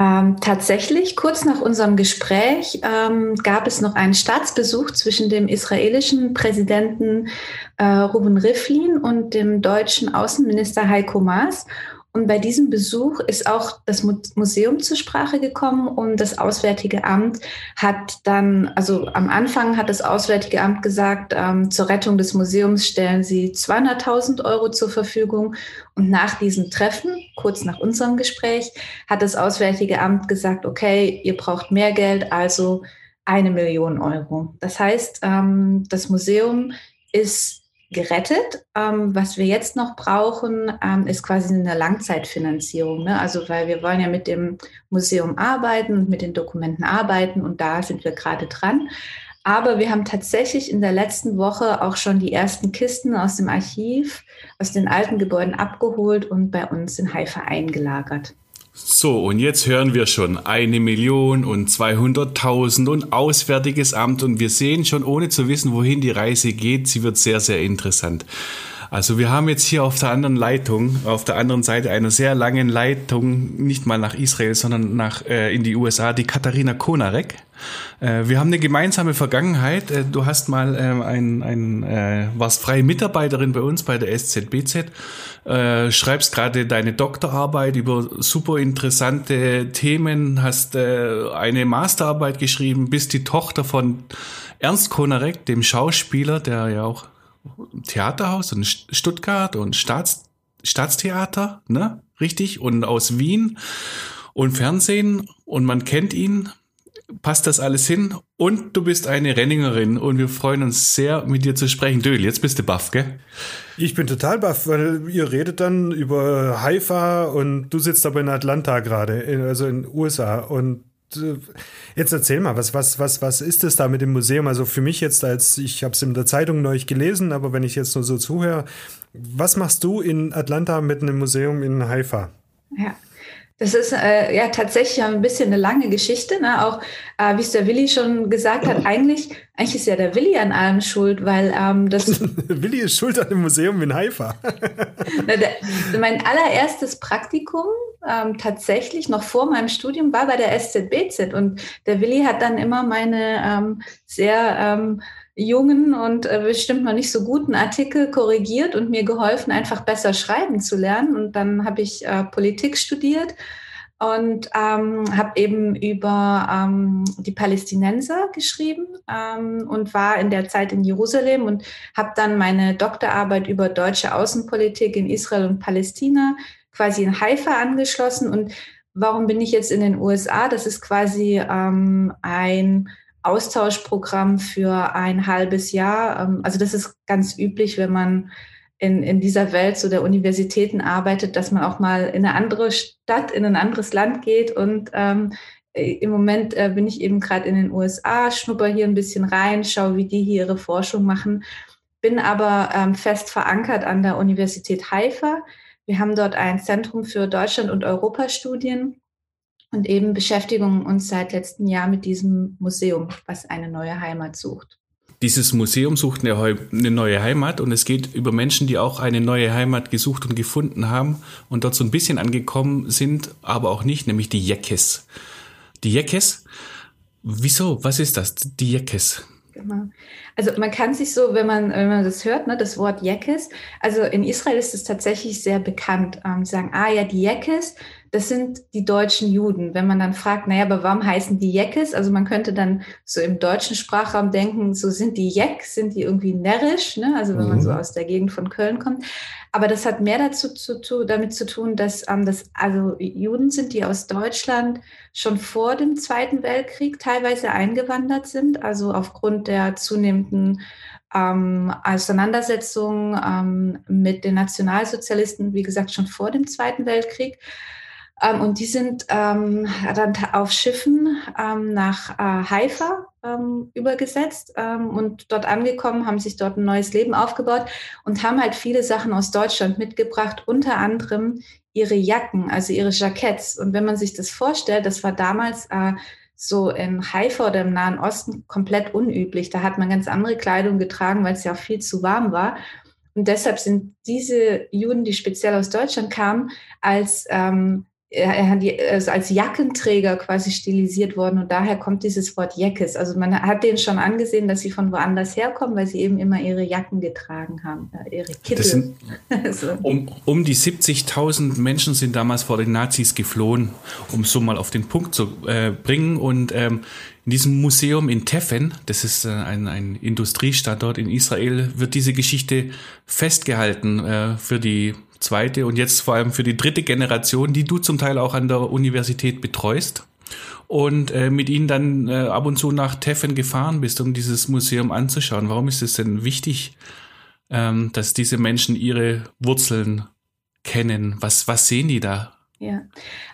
Ähm, 0.00 0.36
tatsächlich, 0.40 1.16
kurz 1.16 1.44
nach 1.44 1.60
unserem 1.60 1.96
Gespräch 1.96 2.80
ähm, 2.84 3.34
gab 3.34 3.66
es 3.66 3.80
noch 3.80 3.96
einen 3.96 4.14
Staatsbesuch 4.14 4.92
zwischen 4.92 5.28
dem 5.28 5.48
israelischen 5.48 6.34
Präsidenten 6.34 7.28
äh, 7.78 7.84
Ruben 7.84 8.38
Rivlin 8.38 8.98
und 8.98 9.34
dem 9.34 9.60
deutschen 9.60 10.14
Außenminister 10.14 10.88
Heiko 10.88 11.18
Maas. 11.18 11.66
Und 12.18 12.26
bei 12.26 12.40
diesem 12.40 12.68
Besuch 12.68 13.20
ist 13.20 13.46
auch 13.46 13.78
das 13.86 14.02
Museum 14.02 14.80
zur 14.80 14.96
Sprache 14.96 15.38
gekommen 15.38 15.86
und 15.86 16.16
das 16.16 16.36
Auswärtige 16.36 17.04
Amt 17.04 17.38
hat 17.76 18.18
dann, 18.24 18.72
also 18.74 19.06
am 19.06 19.30
Anfang 19.30 19.76
hat 19.76 19.88
das 19.88 20.02
Auswärtige 20.02 20.60
Amt 20.60 20.82
gesagt, 20.82 21.32
ähm, 21.36 21.70
zur 21.70 21.88
Rettung 21.88 22.18
des 22.18 22.34
Museums 22.34 22.88
stellen 22.88 23.22
sie 23.22 23.52
200.000 23.52 24.44
Euro 24.44 24.68
zur 24.68 24.90
Verfügung. 24.90 25.54
Und 25.94 26.10
nach 26.10 26.40
diesem 26.40 26.72
Treffen, 26.72 27.22
kurz 27.36 27.64
nach 27.64 27.78
unserem 27.78 28.16
Gespräch, 28.16 28.72
hat 29.08 29.22
das 29.22 29.36
Auswärtige 29.36 30.00
Amt 30.00 30.26
gesagt, 30.26 30.66
okay, 30.66 31.20
ihr 31.22 31.36
braucht 31.36 31.70
mehr 31.70 31.92
Geld, 31.92 32.32
also 32.32 32.82
eine 33.26 33.52
Million 33.52 34.02
Euro. 34.02 34.56
Das 34.58 34.80
heißt, 34.80 35.20
ähm, 35.22 35.84
das 35.88 36.08
Museum 36.08 36.72
ist 37.12 37.67
gerettet. 37.90 38.66
Ähm, 38.74 39.14
was 39.14 39.36
wir 39.36 39.46
jetzt 39.46 39.76
noch 39.76 39.96
brauchen, 39.96 40.72
ähm, 40.82 41.06
ist 41.06 41.22
quasi 41.22 41.54
eine 41.54 41.76
Langzeitfinanzierung. 41.76 43.04
Ne? 43.04 43.18
Also 43.18 43.48
weil 43.48 43.68
wir 43.68 43.82
wollen 43.82 44.00
ja 44.00 44.08
mit 44.08 44.26
dem 44.26 44.58
Museum 44.90 45.38
arbeiten 45.38 45.94
und 45.94 46.08
mit 46.08 46.22
den 46.22 46.34
Dokumenten 46.34 46.84
arbeiten 46.84 47.42
und 47.42 47.60
da 47.60 47.82
sind 47.82 48.04
wir 48.04 48.12
gerade 48.12 48.46
dran. 48.46 48.88
Aber 49.44 49.78
wir 49.78 49.90
haben 49.90 50.04
tatsächlich 50.04 50.70
in 50.70 50.82
der 50.82 50.92
letzten 50.92 51.38
Woche 51.38 51.80
auch 51.80 51.96
schon 51.96 52.18
die 52.18 52.32
ersten 52.32 52.70
Kisten 52.70 53.16
aus 53.16 53.36
dem 53.36 53.48
Archiv, 53.48 54.24
aus 54.58 54.72
den 54.72 54.88
alten 54.88 55.18
Gebäuden 55.18 55.54
abgeholt 55.54 56.26
und 56.26 56.50
bei 56.50 56.66
uns 56.66 56.98
in 56.98 57.14
Haifa 57.14 57.40
eingelagert. 57.40 58.34
So, 58.84 59.24
und 59.24 59.38
jetzt 59.38 59.66
hören 59.66 59.92
wir 59.92 60.06
schon. 60.06 60.38
Eine 60.38 60.80
Million 60.80 61.44
und 61.44 61.68
200.000 61.68 62.88
und 62.88 63.12
Auswärtiges 63.12 63.92
Amt. 63.92 64.22
Und 64.22 64.40
wir 64.40 64.50
sehen 64.50 64.84
schon, 64.84 65.04
ohne 65.04 65.28
zu 65.28 65.48
wissen, 65.48 65.72
wohin 65.72 66.00
die 66.00 66.10
Reise 66.10 66.52
geht, 66.52 66.88
sie 66.88 67.02
wird 67.02 67.16
sehr, 67.16 67.40
sehr 67.40 67.60
interessant. 67.60 68.24
Also 68.90 69.18
wir 69.18 69.30
haben 69.30 69.48
jetzt 69.48 69.66
hier 69.66 69.84
auf 69.84 69.98
der 69.98 70.10
anderen 70.10 70.36
Leitung, 70.36 70.96
auf 71.04 71.24
der 71.24 71.36
anderen 71.36 71.62
Seite 71.62 71.90
einer 71.90 72.10
sehr 72.10 72.34
langen 72.34 72.68
Leitung, 72.68 73.56
nicht 73.56 73.84
mal 73.84 73.98
nach 73.98 74.14
Israel, 74.14 74.54
sondern 74.54 74.96
nach 74.96 75.26
äh, 75.26 75.54
in 75.54 75.62
die 75.62 75.76
USA, 75.76 76.14
die 76.14 76.24
Katharina 76.24 76.72
Konarek. 76.72 77.34
Äh, 78.00 78.28
wir 78.28 78.40
haben 78.40 78.46
eine 78.46 78.58
gemeinsame 78.58 79.12
Vergangenheit. 79.12 79.90
Äh, 79.90 80.04
du 80.10 80.24
hast 80.24 80.48
mal 80.48 80.74
äh, 80.74 81.04
ein, 81.04 81.42
ein 81.42 81.82
äh, 81.82 82.28
warst 82.36 82.62
freie 82.62 82.82
Mitarbeiterin 82.82 83.52
bei 83.52 83.60
uns 83.60 83.82
bei 83.82 83.98
der 83.98 84.10
SZBZ, 84.10 84.86
äh, 85.44 85.90
schreibst 85.90 86.34
gerade 86.34 86.64
deine 86.64 86.94
Doktorarbeit 86.94 87.76
über 87.76 88.08
super 88.18 88.56
interessante 88.56 89.70
Themen, 89.72 90.42
hast 90.42 90.76
äh, 90.76 91.28
eine 91.34 91.66
Masterarbeit 91.66 92.38
geschrieben, 92.38 92.88
bist 92.88 93.12
die 93.12 93.24
Tochter 93.24 93.64
von 93.64 94.04
Ernst 94.60 94.88
Konarek, 94.88 95.44
dem 95.44 95.62
Schauspieler, 95.62 96.40
der 96.40 96.68
ja 96.68 96.84
auch 96.84 97.06
Theaterhaus 97.86 98.52
und 98.52 98.66
Stuttgart 98.66 99.56
und 99.56 99.76
Staats, 99.76 100.24
Staatstheater, 100.62 101.62
ne? 101.68 102.02
Richtig? 102.20 102.60
Und 102.60 102.84
aus 102.84 103.18
Wien 103.18 103.58
und 104.34 104.56
Fernsehen 104.56 105.28
und 105.44 105.64
man 105.64 105.84
kennt 105.84 106.14
ihn. 106.14 106.48
Passt 107.22 107.46
das 107.46 107.58
alles 107.58 107.86
hin? 107.86 108.14
Und 108.36 108.76
du 108.76 108.82
bist 108.82 109.06
eine 109.06 109.34
Renningerin 109.34 109.96
und 109.96 110.18
wir 110.18 110.28
freuen 110.28 110.62
uns 110.62 110.94
sehr, 110.94 111.24
mit 111.24 111.44
dir 111.44 111.54
zu 111.54 111.66
sprechen. 111.66 112.02
Döl, 112.02 112.20
jetzt 112.20 112.42
bist 112.42 112.58
du 112.58 112.62
baff, 112.62 112.90
gell? 112.90 113.18
Ich 113.78 113.94
bin 113.94 114.06
total 114.06 114.38
baff, 114.38 114.66
weil 114.66 115.08
ihr 115.08 115.32
redet 115.32 115.60
dann 115.60 115.90
über 115.90 116.60
Haifa 116.62 117.24
und 117.24 117.70
du 117.70 117.78
sitzt 117.78 118.04
aber 118.04 118.20
in 118.20 118.28
Atlanta 118.28 118.80
gerade, 118.80 119.24
also 119.48 119.66
in 119.66 119.84
den 119.84 119.90
USA 119.92 120.40
und 120.40 120.84
jetzt 121.94 122.12
erzähl 122.12 122.40
mal, 122.40 122.56
was, 122.56 122.74
was, 122.74 122.98
was, 122.98 123.22
was 123.22 123.40
ist 123.40 123.64
es 123.64 123.76
da 123.76 123.88
mit 123.88 124.00
dem 124.00 124.12
Museum? 124.12 124.46
Also 124.46 124.64
für 124.64 124.80
mich 124.80 125.00
jetzt 125.00 125.24
als, 125.24 125.58
ich 125.58 125.84
habe 125.84 125.92
es 125.92 126.02
in 126.02 126.14
der 126.14 126.26
Zeitung 126.26 126.62
neulich 126.62 126.86
gelesen, 126.86 127.32
aber 127.32 127.52
wenn 127.52 127.62
ich 127.62 127.74
jetzt 127.74 127.94
nur 127.94 128.04
so 128.04 128.18
zuhöre, 128.18 128.64
was 129.12 129.56
machst 129.56 129.84
du 129.84 130.00
in 130.00 130.32
Atlanta 130.32 130.80
mit 130.80 131.02
einem 131.02 131.18
Museum 131.18 131.62
in 131.62 131.88
Haifa? 131.88 132.30
Ja, 132.76 132.94
das 133.58 133.74
ist 133.74 133.92
äh, 133.92 134.34
ja 134.34 134.48
tatsächlich 134.48 135.04
ein 135.04 135.20
bisschen 135.20 135.48
eine 135.48 135.56
lange 135.56 135.88
Geschichte. 135.88 136.40
Ne? 136.40 136.64
Auch 136.64 136.80
äh, 137.18 137.36
wie 137.36 137.40
es 137.40 137.50
der 137.50 137.66
Willi 137.66 137.88
schon 137.88 138.30
gesagt 138.30 138.66
hat, 138.66 138.78
eigentlich, 138.86 139.30
eigentlich 139.56 139.74
ist 139.74 139.86
ja 139.86 139.96
der 139.96 140.14
Willi 140.14 140.36
an 140.36 140.52
allem 140.52 140.80
schuld, 140.80 141.24
weil 141.24 141.52
ähm, 141.58 141.90
das. 141.90 142.20
Willi 142.48 142.80
ist 142.80 142.96
schuld 142.96 143.18
an 143.18 143.28
dem 143.28 143.42
Museum 143.42 143.82
in 143.82 143.92
Haifa. 143.92 144.36
Na, 145.26 145.36
der, 145.36 145.50
mein 145.98 146.24
allererstes 146.24 147.00
Praktikum 147.00 147.66
ähm, 148.08 148.38
tatsächlich 148.38 149.08
noch 149.08 149.24
vor 149.24 149.50
meinem 149.50 149.68
Studium 149.68 150.12
war 150.12 150.28
bei 150.28 150.36
der 150.36 150.52
SZBZ 150.58 151.34
und 151.34 151.60
der 151.86 152.00
Willi 152.00 152.22
hat 152.22 152.40
dann 152.40 152.58
immer 152.58 152.84
meine 152.84 153.42
ähm, 153.44 153.82
sehr 154.06 154.56
ähm, 154.58 155.02
jungen 155.38 155.94
und 155.94 156.26
äh, 156.26 156.40
bestimmt 156.42 156.82
noch 156.82 156.92
nicht 156.92 157.12
so 157.12 157.24
guten 157.24 157.54
Artikel 157.54 158.10
korrigiert 158.10 158.74
und 158.74 158.90
mir 158.90 159.04
geholfen, 159.04 159.52
einfach 159.52 159.82
besser 159.82 160.12
schreiben 160.12 160.60
zu 160.60 160.76
lernen. 160.76 161.14
Und 161.14 161.36
dann 161.36 161.64
habe 161.64 161.80
ich 161.80 162.04
äh, 162.04 162.24
Politik 162.24 162.76
studiert 162.76 163.36
und 164.00 164.50
ähm, 164.52 165.16
habe 165.16 165.32
eben 165.36 165.76
über 165.76 166.48
ähm, 166.50 167.04
die 167.18 167.30
Palästinenser 167.30 168.28
geschrieben 168.34 168.86
ähm, 169.08 169.68
und 169.68 169.94
war 169.94 170.18
in 170.18 170.30
der 170.30 170.48
Zeit 170.48 170.72
in 170.72 170.82
Jerusalem 170.82 171.42
und 171.42 171.62
habe 171.96 172.10
dann 172.16 172.36
meine 172.36 172.74
Doktorarbeit 172.74 173.46
über 173.46 173.68
deutsche 173.68 174.14
Außenpolitik 174.14 174.96
in 174.96 175.08
Israel 175.08 175.46
und 175.46 175.60
Palästina 175.60 176.36
quasi 176.72 177.04
in 177.04 177.20
Haifa 177.20 177.60
angeschlossen 177.60 178.30
und 178.32 178.52
warum 178.92 179.28
bin 179.28 179.40
ich 179.40 179.52
jetzt 179.52 179.70
in 179.70 179.80
den 179.80 179.98
USA? 179.98 180.48
Das 180.48 180.66
ist 180.66 180.80
quasi 180.80 181.40
ähm, 181.48 182.12
ein 182.22 182.88
Austauschprogramm 183.28 184.38
für 184.38 184.94
ein 184.94 185.26
halbes 185.26 185.72
Jahr. 185.72 186.20
Ähm, 186.20 186.40
also 186.42 186.58
das 186.58 186.74
ist 186.74 186.94
ganz 187.06 187.38
üblich, 187.38 187.78
wenn 187.78 187.92
man 187.92 188.30
in, 188.78 189.02
in 189.02 189.20
dieser 189.20 189.52
Welt 189.52 189.76
so 189.76 189.88
der 189.88 190.02
Universitäten 190.02 190.80
arbeitet, 190.80 191.36
dass 191.36 191.50
man 191.50 191.64
auch 191.64 191.78
mal 191.78 192.04
in 192.04 192.24
eine 192.24 192.34
andere 192.34 192.70
Stadt, 192.70 193.30
in 193.30 193.44
ein 193.44 193.56
anderes 193.56 193.92
Land 193.92 194.22
geht. 194.22 194.52
Und 194.52 194.90
ähm, 194.94 195.32
äh, 195.72 195.92
im 195.94 196.10
Moment 196.10 196.54
äh, 196.54 196.70
bin 196.74 196.86
ich 196.86 197.00
eben 197.00 197.20
gerade 197.20 197.48
in 197.48 197.56
den 197.56 197.72
USA, 197.72 198.30
schnupper 198.30 198.66
hier 198.66 198.84
ein 198.84 198.94
bisschen 198.94 199.24
rein, 199.24 199.64
schaue, 199.64 199.96
wie 199.96 200.06
die 200.06 200.22
hier 200.22 200.44
ihre 200.44 200.58
Forschung 200.58 201.04
machen, 201.04 201.44
bin 202.00 202.18
aber 202.18 202.70
ähm, 202.74 202.94
fest 202.94 203.30
verankert 203.30 203.84
an 203.84 204.02
der 204.02 204.16
Universität 204.18 204.90
Haifa. 204.90 205.42
Wir 205.86 205.98
haben 205.98 206.14
dort 206.14 206.36
ein 206.36 206.60
Zentrum 206.60 207.04
für 207.04 207.26
Deutschland- 207.26 207.70
und 207.70 207.84
Europastudien 207.84 209.00
und 209.70 209.88
eben 209.88 210.14
beschäftigen 210.14 210.86
uns 210.86 211.08
seit 211.08 211.32
letztem 211.32 211.66
Jahr 211.66 211.88
mit 211.88 212.04
diesem 212.04 212.56
Museum, 212.58 213.08
was 213.26 213.48
eine 213.48 213.70
neue 213.70 214.00
Heimat 214.00 214.36
sucht. 214.36 214.78
Dieses 215.20 215.52
Museum 215.52 215.96
sucht 215.96 216.24
eine, 216.24 216.90
neue 216.92 217.20
Heimat 217.20 217.60
und 217.60 217.72
es 217.72 217.84
geht 217.84 218.14
über 218.14 218.30
Menschen, 218.30 218.68
die 218.68 218.78
auch 218.78 219.00
eine 219.00 219.20
neue 219.20 219.52
Heimat 219.52 219.90
gesucht 219.90 220.24
und 220.26 220.36
gefunden 220.36 220.90
haben 220.90 221.20
und 221.48 221.64
dort 221.64 221.74
so 221.74 221.82
ein 221.82 221.90
bisschen 221.90 222.18
angekommen 222.18 222.88
sind, 222.90 223.34
aber 223.42 223.70
auch 223.70 223.82
nicht, 223.82 224.06
nämlich 224.06 224.28
die 224.28 224.38
Jekes. 224.38 225.06
Die 225.82 225.92
Jekes? 225.92 226.44
Wieso? 227.24 227.82
Was 227.82 227.98
ist 227.98 228.16
das? 228.16 228.36
Die 228.36 228.72
Jekes? 228.72 229.24
Genau. 229.54 229.88
Also 230.36 230.52
man 230.56 230.70
kann 230.70 230.94
sich 230.94 231.12
so, 231.12 231.34
wenn 231.34 231.48
man, 231.48 231.70
wenn 231.70 231.88
man 231.88 232.04
das 232.04 232.24
hört, 232.24 232.46
ne, 232.46 232.56
das 232.56 232.78
Wort 232.78 233.02
Jekes, 233.02 233.48
also 233.80 234.02
in 234.02 234.22
Israel 234.22 234.56
ist 234.56 234.72
es 234.72 234.84
tatsächlich 234.84 235.42
sehr 235.42 235.58
bekannt. 235.58 236.20
Ähm, 236.24 236.44
sagen, 236.44 236.70
ah 236.72 236.90
ja, 236.92 237.02
die 237.02 237.22
Jekes, 237.22 237.74
das 238.10 238.28
sind 238.28 238.60
die 238.72 238.84
deutschen 238.84 239.30
Juden. 239.30 239.74
Wenn 239.74 239.86
man 239.86 239.98
dann 239.98 240.14
fragt, 240.14 240.48
naja, 240.48 240.64
aber 240.64 240.82
warum 240.82 241.04
heißen 241.04 241.38
die 241.38 241.50
Jekes? 241.50 241.94
Also 241.94 242.10
man 242.10 242.24
könnte 242.24 242.52
dann 242.52 242.82
so 243.04 243.20
im 243.20 243.38
deutschen 243.38 243.76
Sprachraum 243.76 244.30
denken, 244.30 244.74
so 244.74 244.90
sind 244.90 245.18
die 245.18 245.28
Jek, 245.28 245.62
sind 245.62 245.94
die 245.94 246.02
irgendwie 246.02 246.34
närrisch, 246.34 246.96
ne? 246.96 247.14
also 247.16 247.36
wenn 247.36 247.44
mhm. 247.44 247.50
man 247.50 247.62
so 247.62 247.70
aus 247.70 247.92
der 247.92 248.04
Gegend 248.04 248.32
von 248.32 248.48
Köln 248.48 248.78
kommt. 248.78 249.04
Aber 249.52 249.66
das 249.66 249.86
hat 249.86 250.00
mehr 250.00 250.18
dazu 250.18 250.52
zu 250.52 250.80
tun, 250.80 251.06
damit 251.06 251.34
zu 251.34 251.46
tun, 251.46 251.74
dass 251.74 252.06
ähm, 252.08 252.24
das 252.24 252.50
also 252.54 252.96
Juden 252.98 253.50
sind, 253.50 253.72
die 253.72 253.84
aus 253.84 254.06
Deutschland 254.06 254.80
schon 255.12 255.38
vor 255.38 255.74
dem 255.74 255.96
Zweiten 255.96 256.42
Weltkrieg 256.42 256.98
teilweise 256.98 257.50
eingewandert 257.50 258.26
sind, 258.26 258.62
also 258.62 258.92
aufgrund 258.92 259.48
der 259.48 259.76
zunehmenden 259.76 260.60
ähm, 261.14 261.74
Auseinandersetzung 261.84 263.18
ähm, 263.24 263.78
mit 263.88 264.24
den 264.24 264.34
Nationalsozialisten, 264.34 265.54
wie 265.54 265.62
gesagt, 265.62 265.92
schon 265.92 266.06
vor 266.06 266.30
dem 266.30 266.46
Zweiten 266.46 266.84
Weltkrieg. 266.86 267.38
Ähm, 268.22 268.40
und 268.40 268.58
die 268.58 268.66
sind 268.66 269.06
ähm, 269.08 269.68
dann 269.94 270.12
auf 270.32 270.50
Schiffen 270.50 271.16
ähm, 271.38 271.72
nach 271.72 272.18
äh, 272.18 272.50
Haifa 272.50 273.06
ähm, 273.22 273.70
übergesetzt 273.74 274.52
ähm, 274.56 274.90
und 274.90 275.30
dort 275.32 275.46
angekommen, 275.46 276.06
haben 276.06 276.18
sich 276.18 276.36
dort 276.36 276.56
ein 276.56 276.64
neues 276.64 276.92
Leben 276.92 277.14
aufgebaut 277.14 277.66
und 278.04 278.22
haben 278.22 278.40
halt 278.40 278.54
viele 278.54 278.82
Sachen 278.82 279.12
aus 279.12 279.30
Deutschland 279.30 279.78
mitgebracht, 279.78 280.44
unter 280.46 280.76
anderem 280.76 281.40
ihre 281.72 281.94
Jacken, 281.94 282.50
also 282.50 282.72
ihre 282.72 282.90
Jacketts. 282.90 283.58
Und 283.58 283.72
wenn 283.72 283.84
man 283.84 283.96
sich 283.96 284.14
das 284.14 284.30
vorstellt, 284.30 284.86
das 284.86 285.04
war 285.04 285.12
damals 285.12 285.66
äh, 285.70 285.92
so 286.34 286.70
in 286.70 287.12
Haifa 287.12 287.48
oder 287.48 287.62
im 287.62 287.72
Nahen 287.72 287.98
Osten 287.98 288.44
komplett 288.46 288.94
unüblich. 288.94 289.50
Da 289.50 289.62
hat 289.62 289.78
man 289.78 289.90
ganz 289.90 290.06
andere 290.06 290.36
Kleidung 290.36 290.78
getragen, 290.78 291.24
weil 291.24 291.34
es 291.34 291.44
ja 291.44 291.52
auch 291.52 291.56
viel 291.56 291.80
zu 291.80 292.02
warm 292.02 292.30
war. 292.32 292.56
Und 293.14 293.26
deshalb 293.26 293.58
sind 293.58 293.96
diese 294.06 294.68
Juden, 294.70 295.02
die 295.02 295.12
speziell 295.12 295.56
aus 295.56 295.70
Deutschland 295.70 296.10
kamen, 296.10 296.50
als 296.80 297.24
ähm, 297.28 297.86
er 298.10 298.48
hat 298.48 298.62
also 298.90 299.10
als 299.10 299.28
Jackenträger 299.28 300.16
quasi 300.16 300.50
stilisiert 300.50 301.16
worden 301.16 301.38
und 301.40 301.52
daher 301.52 301.76
kommt 301.76 302.04
dieses 302.04 302.38
Wort 302.38 302.56
Jäckes. 302.56 302.96
Also 302.96 303.18
man 303.18 303.38
hat 303.42 303.62
denen 303.62 303.76
schon 303.76 303.98
angesehen, 303.98 304.48
dass 304.48 304.60
sie 304.60 304.70
von 304.70 304.90
woanders 304.92 305.36
herkommen, 305.36 305.76
weil 305.76 305.86
sie 305.86 306.00
eben 306.00 306.18
immer 306.18 306.40
ihre 306.40 306.62
Jacken 306.62 307.02
getragen 307.02 307.62
haben, 307.64 307.90
äh, 308.10 308.16
ihre 308.16 308.32
Kittel. 308.42 308.64
Sind, 308.64 308.96
so. 309.50 309.72
um, 309.82 310.08
um 310.24 310.42
die 310.42 310.56
70.000 310.56 311.60
Menschen 311.60 311.92
sind 311.92 312.16
damals 312.16 312.44
vor 312.44 312.56
den 312.56 312.72
Nazis 312.72 313.14
geflohen, 313.14 313.70
um 314.10 314.22
es 314.22 314.32
so 314.32 314.40
mal 314.40 314.56
auf 314.56 314.70
den 314.70 314.88
Punkt 314.88 315.14
zu 315.14 315.28
äh, 315.46 315.70
bringen. 315.70 316.16
Und 316.16 316.50
ähm, 316.54 316.84
in 317.26 317.30
diesem 317.30 317.60
Museum 317.60 318.08
in 318.08 318.24
Tefen, 318.24 318.72
das 318.86 319.04
ist 319.04 319.26
äh, 319.26 319.28
ein, 319.28 319.68
ein 319.68 319.96
Industriestandort 319.96 320.96
in 320.96 321.10
Israel, 321.10 321.72
wird 321.76 321.92
diese 321.92 322.14
Geschichte 322.14 322.70
festgehalten 323.04 324.02
äh, 324.02 324.38
für 324.38 324.58
die 324.58 324.94
zweite 325.20 325.66
und 325.66 325.76
jetzt 325.76 326.00
vor 326.00 326.14
allem 326.14 326.32
für 326.32 326.42
die 326.42 326.56
dritte 326.56 326.82
Generation, 326.82 327.52
die 327.52 327.64
du 327.64 327.78
zum 327.78 327.98
Teil 327.98 328.18
auch 328.18 328.34
an 328.34 328.48
der 328.48 328.70
Universität 328.70 329.40
betreust 329.40 330.06
und 330.66 331.10
äh, 331.10 331.30
mit 331.30 331.48
ihnen 331.48 331.66
dann 331.66 332.08
äh, 332.08 332.14
ab 332.14 332.46
und 332.46 332.56
zu 332.56 332.70
nach 332.70 332.94
Teffen 332.94 333.34
gefahren 333.34 333.80
bist, 333.80 334.00
um 334.00 334.14
dieses 334.14 334.48
Museum 334.48 334.92
anzuschauen. 334.92 335.48
Warum 335.48 335.68
ist 335.68 335.82
es 335.82 335.94
denn 335.94 336.24
wichtig, 336.24 336.76
ähm, 337.50 337.90
dass 337.92 338.14
diese 338.14 338.36
Menschen 338.36 338.76
ihre 338.76 339.24
Wurzeln 339.38 340.04
kennen? 340.64 341.16
Was, 341.20 341.48
was 341.48 341.68
sehen 341.68 341.88
die 341.88 342.00
da? 342.00 342.37
Ja, 342.60 342.82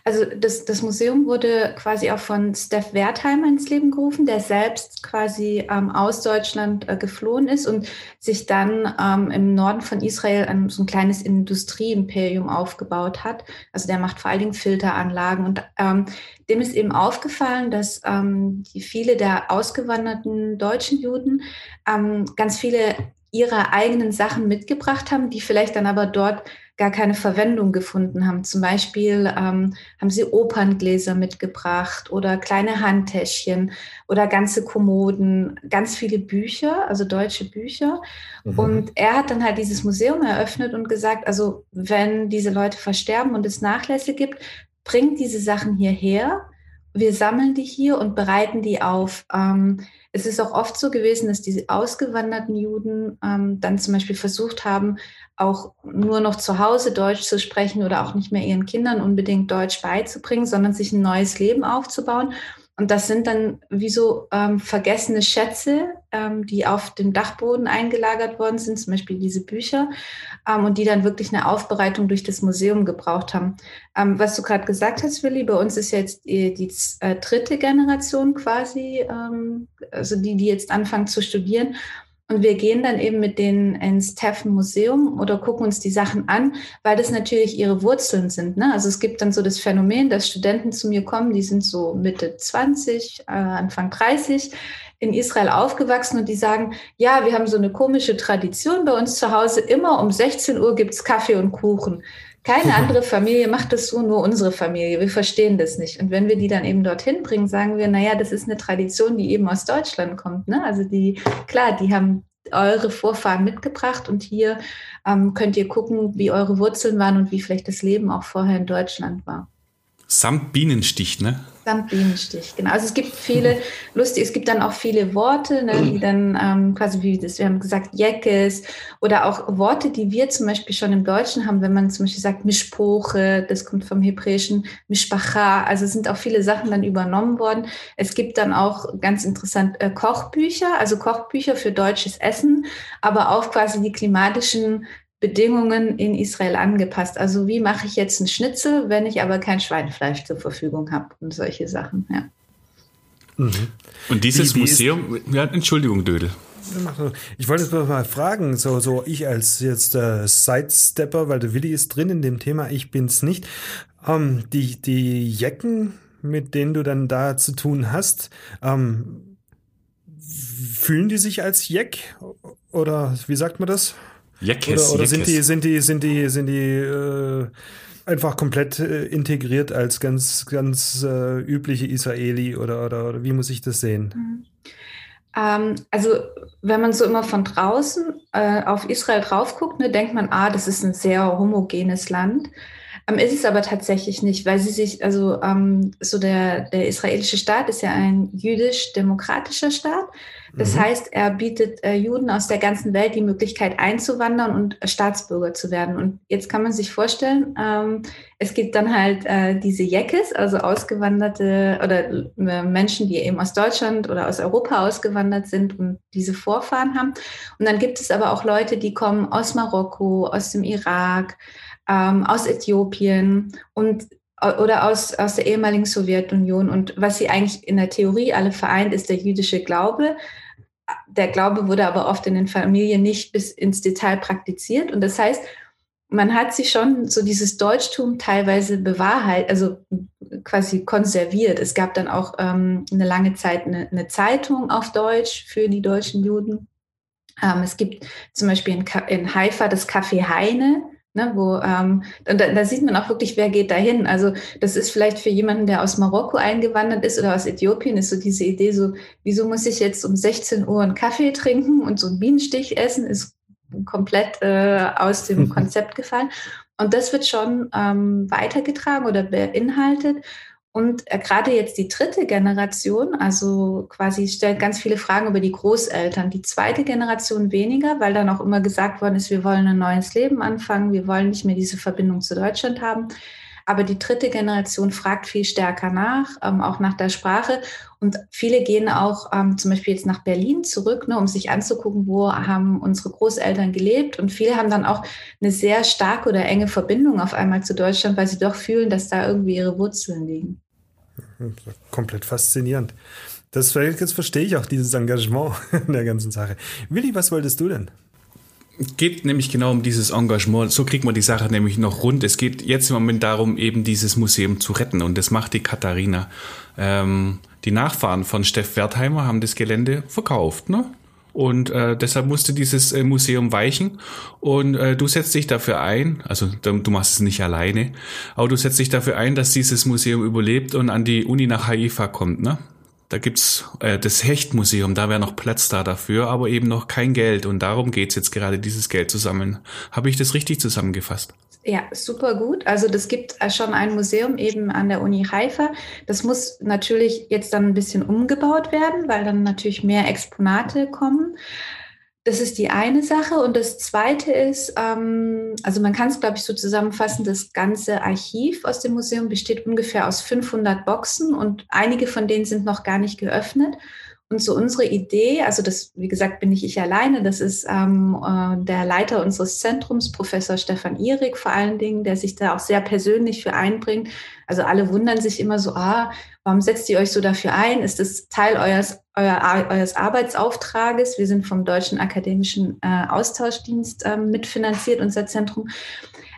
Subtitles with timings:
[0.05, 5.03] also das, das Museum wurde quasi auch von Steph Wertheimer ins Leben gerufen, der selbst
[5.03, 7.89] quasi ähm, aus Deutschland äh, geflohen ist und
[8.19, 13.45] sich dann ähm, im Norden von Israel ein, so ein kleines Industrieimperium aufgebaut hat.
[13.73, 16.05] Also der macht vor allen Dingen Filteranlagen und ähm,
[16.51, 21.41] dem ist eben aufgefallen, dass ähm, die viele der ausgewanderten deutschen Juden
[21.89, 22.95] ähm, ganz viele
[23.35, 26.45] ihrer eigenen Sachen mitgebracht haben, die vielleicht dann aber dort
[26.77, 28.45] gar keine Verwendung gefunden haben.
[28.45, 33.73] Zum Beispiel ähm, haben sie Operngläser mitgebracht oder kleine Handtäschchen
[34.07, 38.01] oder ganze Kommoden, ganz viele Bücher, also deutsche Bücher.
[38.45, 38.59] Mhm.
[38.59, 43.35] Und er hat dann halt dieses Museum eröffnet und gesagt, also wenn diese Leute versterben
[43.35, 44.39] und es Nachlässe gibt,
[44.85, 46.49] bringt diese Sachen hierher.
[46.93, 49.27] Wir sammeln die hier und bereiten die auf.
[49.33, 49.81] Ähm,
[50.17, 54.65] es ist auch oft so gewesen, dass diese ausgewanderten Juden ähm, dann zum Beispiel versucht
[54.65, 54.99] haben,
[55.37, 59.51] auch nur noch zu Hause Deutsch zu sprechen oder auch nicht mehr ihren Kindern unbedingt
[59.51, 62.33] Deutsch beizubringen, sondern sich ein neues Leben aufzubauen.
[62.77, 68.41] Und das sind dann wie so ähm, vergessene Schätze, ähm, die auf dem Dachboden eingelagert
[68.41, 69.91] worden sind, zum Beispiel diese Bücher,
[70.49, 73.57] ähm, und die dann wirklich eine Aufbereitung durch das Museum gebraucht haben.
[73.97, 77.59] Ähm, was du gerade gesagt hast, Willi, bei uns ist jetzt die, die äh, dritte
[77.59, 81.77] Generation quasi, ähm, also die, die jetzt anfangen zu studieren.
[82.29, 86.27] Und wir gehen dann eben mit denen ins Teffen Museum oder gucken uns die Sachen
[86.27, 88.57] an, weil das natürlich ihre Wurzeln sind.
[88.57, 88.73] Ne?
[88.73, 91.95] Also es gibt dann so das Phänomen, dass Studenten zu mir kommen, die sind so
[91.95, 94.53] Mitte 20, äh, Anfang 30,
[95.01, 99.17] in Israel aufgewachsen und die sagen, ja, wir haben so eine komische Tradition bei uns
[99.17, 102.03] zu Hause, immer um 16 Uhr gibt's Kaffee und Kuchen.
[102.45, 105.01] Keine andere Familie macht das so, nur unsere Familie.
[105.01, 106.01] Wir verstehen das nicht.
[106.01, 109.17] Und wenn wir die dann eben dorthin bringen, sagen wir, naja, das ist eine Tradition,
[109.17, 110.47] die eben aus Deutschland kommt.
[110.47, 110.63] Ne?
[110.63, 114.59] Also die, klar, die haben eure Vorfahren mitgebracht und hier
[115.07, 118.59] ähm, könnt ihr gucken, wie eure Wurzeln waren und wie vielleicht das Leben auch vorher
[118.59, 119.49] in Deutschland war.
[120.07, 121.41] Samt Bienenstich, ne?
[121.65, 122.71] Samt Bienenstich, genau.
[122.71, 123.57] Also es gibt viele
[123.95, 127.47] lustige, es gibt dann auch viele Worte, ne, die dann ähm, quasi wie das, wir
[127.47, 128.65] haben gesagt, Jeckes
[129.01, 132.21] oder auch Worte, die wir zum Beispiel schon im Deutschen haben, wenn man zum Beispiel
[132.21, 137.67] sagt Mischpoche, das kommt vom Hebräischen, Mishpacha, also sind auch viele Sachen dann übernommen worden.
[137.97, 142.67] Es gibt dann auch ganz interessant äh, Kochbücher, also Kochbücher für deutsches Essen,
[143.01, 144.87] aber auch quasi die klimatischen
[145.25, 147.17] Bedingungen in Israel angepasst.
[147.17, 151.15] Also wie mache ich jetzt einen Schnitzel, wenn ich aber kein Schweinefleisch zur Verfügung habe
[151.21, 152.25] und solche Sachen, ja.
[153.39, 153.69] Mhm.
[154.11, 156.29] Und dieses wie, wie Museum, ja, Entschuldigung, Dödel.
[157.39, 161.73] Ich wollte jetzt mal fragen, so, so ich als jetzt äh, Sidestepper, weil der Willi
[161.73, 163.49] ist drin in dem Thema, ich bin's nicht.
[164.07, 168.29] Ähm, die, die Jecken, mit denen du dann da zu tun hast,
[168.61, 169.39] ähm,
[170.21, 172.15] fühlen die sich als Jeck?
[172.73, 173.95] Oder wie sagt man das?
[174.45, 177.47] Jeckes, oder, oder sind die, sind die, sind die, sind die äh,
[178.07, 183.51] einfach komplett äh, integriert als ganz, ganz äh, übliche Israeli oder, oder, oder wie muss
[183.51, 184.15] ich das sehen?
[184.15, 184.47] Mhm.
[185.37, 186.11] Ähm, also
[186.63, 190.51] wenn man so immer von draußen äh, auf Israel drauf guckt, ne, denkt man, ah,
[190.51, 192.49] das ist ein sehr homogenes Land.
[193.07, 197.37] Ähm, ist es aber tatsächlich nicht, weil sie sich, also ähm, so der, der israelische
[197.37, 200.07] Staat ist ja ein jüdisch-demokratischer Staat.
[200.57, 200.81] Das mhm.
[200.81, 205.55] heißt, er bietet äh, Juden aus der ganzen Welt die Möglichkeit einzuwandern und äh, Staatsbürger
[205.55, 205.97] zu werden.
[205.97, 208.03] Und jetzt kann man sich vorstellen, ähm,
[208.39, 213.53] es gibt dann halt äh, diese Jekes, also ausgewanderte oder äh, Menschen, die eben aus
[213.53, 217.15] Deutschland oder aus Europa ausgewandert sind und diese Vorfahren haben.
[217.59, 221.37] Und dann gibt es aber auch Leute, die kommen aus Marokko, aus dem Irak,
[221.89, 224.07] ähm, aus Äthiopien und
[224.41, 226.69] äh, oder aus, aus der ehemaligen Sowjetunion.
[226.69, 230.17] Und was sie eigentlich in der Theorie alle vereint, ist der jüdische Glaube
[231.07, 234.93] der Glaube wurde aber oft in den Familien nicht bis ins Detail praktiziert.
[234.93, 235.43] Und das heißt,
[236.09, 239.79] man hat sich schon so dieses Deutschtum teilweise bewahrheit, also
[240.45, 241.59] quasi konserviert.
[241.59, 245.83] Es gab dann auch ähm, eine lange Zeit eine, eine, Zeitung auf Deutsch für die
[245.83, 246.69] deutschen Juden.
[247.43, 250.83] Ähm, es gibt zum Beispiel in, in Haifa das Café Heine,
[251.17, 254.05] Ne, wo, ähm, und da, da, sieht man auch wirklich, wer geht dahin.
[254.05, 258.11] Also das ist vielleicht für jemanden, der aus Marokko eingewandert ist oder aus Äthiopien, ist
[258.11, 262.01] so diese Idee so, wieso muss ich jetzt um 16 Uhr einen Kaffee trinken und
[262.01, 263.37] so einen Bienenstich essen, ist
[263.85, 266.31] komplett äh, aus dem Konzept gefallen.
[266.79, 270.17] Und das wird schon ähm, weitergetragen oder beinhaltet.
[270.77, 275.53] Und äh, gerade jetzt die dritte Generation, also quasi stellt ganz viele Fragen über die
[275.53, 276.31] Großeltern.
[276.31, 280.15] Die zweite Generation weniger, weil dann auch immer gesagt worden ist, wir wollen ein neues
[280.15, 283.07] Leben anfangen, wir wollen nicht mehr diese Verbindung zu Deutschland haben.
[283.67, 287.63] Aber die dritte Generation fragt viel stärker nach, ähm, auch nach der Sprache.
[287.99, 292.07] Und viele gehen auch ähm, zum Beispiel jetzt nach Berlin zurück, ne, um sich anzugucken,
[292.07, 294.19] wo haben unsere Großeltern gelebt.
[294.19, 295.03] Und viele haben dann auch
[295.41, 299.09] eine sehr starke oder enge Verbindung auf einmal zu Deutschland, weil sie doch fühlen, dass
[299.09, 300.61] da irgendwie ihre Wurzeln liegen.
[301.91, 302.95] Komplett faszinierend.
[303.51, 305.55] Das jetzt verstehe ich auch dieses Engagement
[305.87, 306.57] in der ganzen Sache.
[306.89, 307.91] Willi, was wolltest du denn?
[308.97, 310.73] Geht nämlich genau um dieses Engagement.
[310.73, 312.25] So kriegt man die Sache nämlich noch rund.
[312.25, 315.01] Es geht jetzt im Moment darum, eben dieses Museum zu retten.
[315.03, 316.29] Und das macht die Katharina.
[316.77, 320.69] Ähm, die Nachfahren von Steff Wertheimer haben das Gelände verkauft.
[320.71, 320.87] Ne?
[321.35, 323.99] Und äh, deshalb musste dieses äh, Museum weichen.
[324.41, 327.93] Und äh, du setzt dich dafür ein, also du machst es nicht alleine,
[328.37, 331.67] aber du setzt dich dafür ein, dass dieses Museum überlebt und an die Uni nach
[331.67, 332.59] Haifa kommt, ne?
[333.09, 337.13] Da gibt's äh, das Hechtmuseum, da wäre noch Platz da dafür, aber eben noch kein
[337.13, 337.47] Geld.
[337.47, 339.59] Und darum geht's jetzt gerade, dieses Geld zu sammeln.
[339.93, 341.35] Habe ich das richtig zusammengefasst?
[341.67, 342.67] Ja, super gut.
[342.67, 345.71] Also das gibt schon ein Museum eben an der Uni Haifa.
[346.07, 351.37] Das muss natürlich jetzt dann ein bisschen umgebaut werden, weil dann natürlich mehr Exponate kommen.
[352.25, 353.35] Das ist die eine Sache.
[353.35, 358.03] Und das zweite ist, ähm, also man kann es, glaube ich, so zusammenfassen, das ganze
[358.03, 362.83] Archiv aus dem Museum besteht ungefähr aus 500 Boxen und einige von denen sind noch
[362.83, 363.77] gar nicht geöffnet.
[364.31, 368.17] Und so unsere Idee, also das, wie gesagt, bin nicht ich alleine, das ist ähm,
[368.27, 372.59] äh, der Leiter unseres Zentrums, Professor Stefan Ihrig vor allen Dingen, der sich da auch
[372.59, 374.09] sehr persönlich für einbringt.
[374.47, 376.11] Also alle wundern sich immer so, ah,
[376.43, 377.83] warum setzt ihr euch so dafür ein?
[377.83, 381.19] Ist das Teil eures, euer, eures Arbeitsauftrages?
[381.19, 385.69] Wir sind vom Deutschen Akademischen äh, Austauschdienst äh, mitfinanziert, unser Zentrum.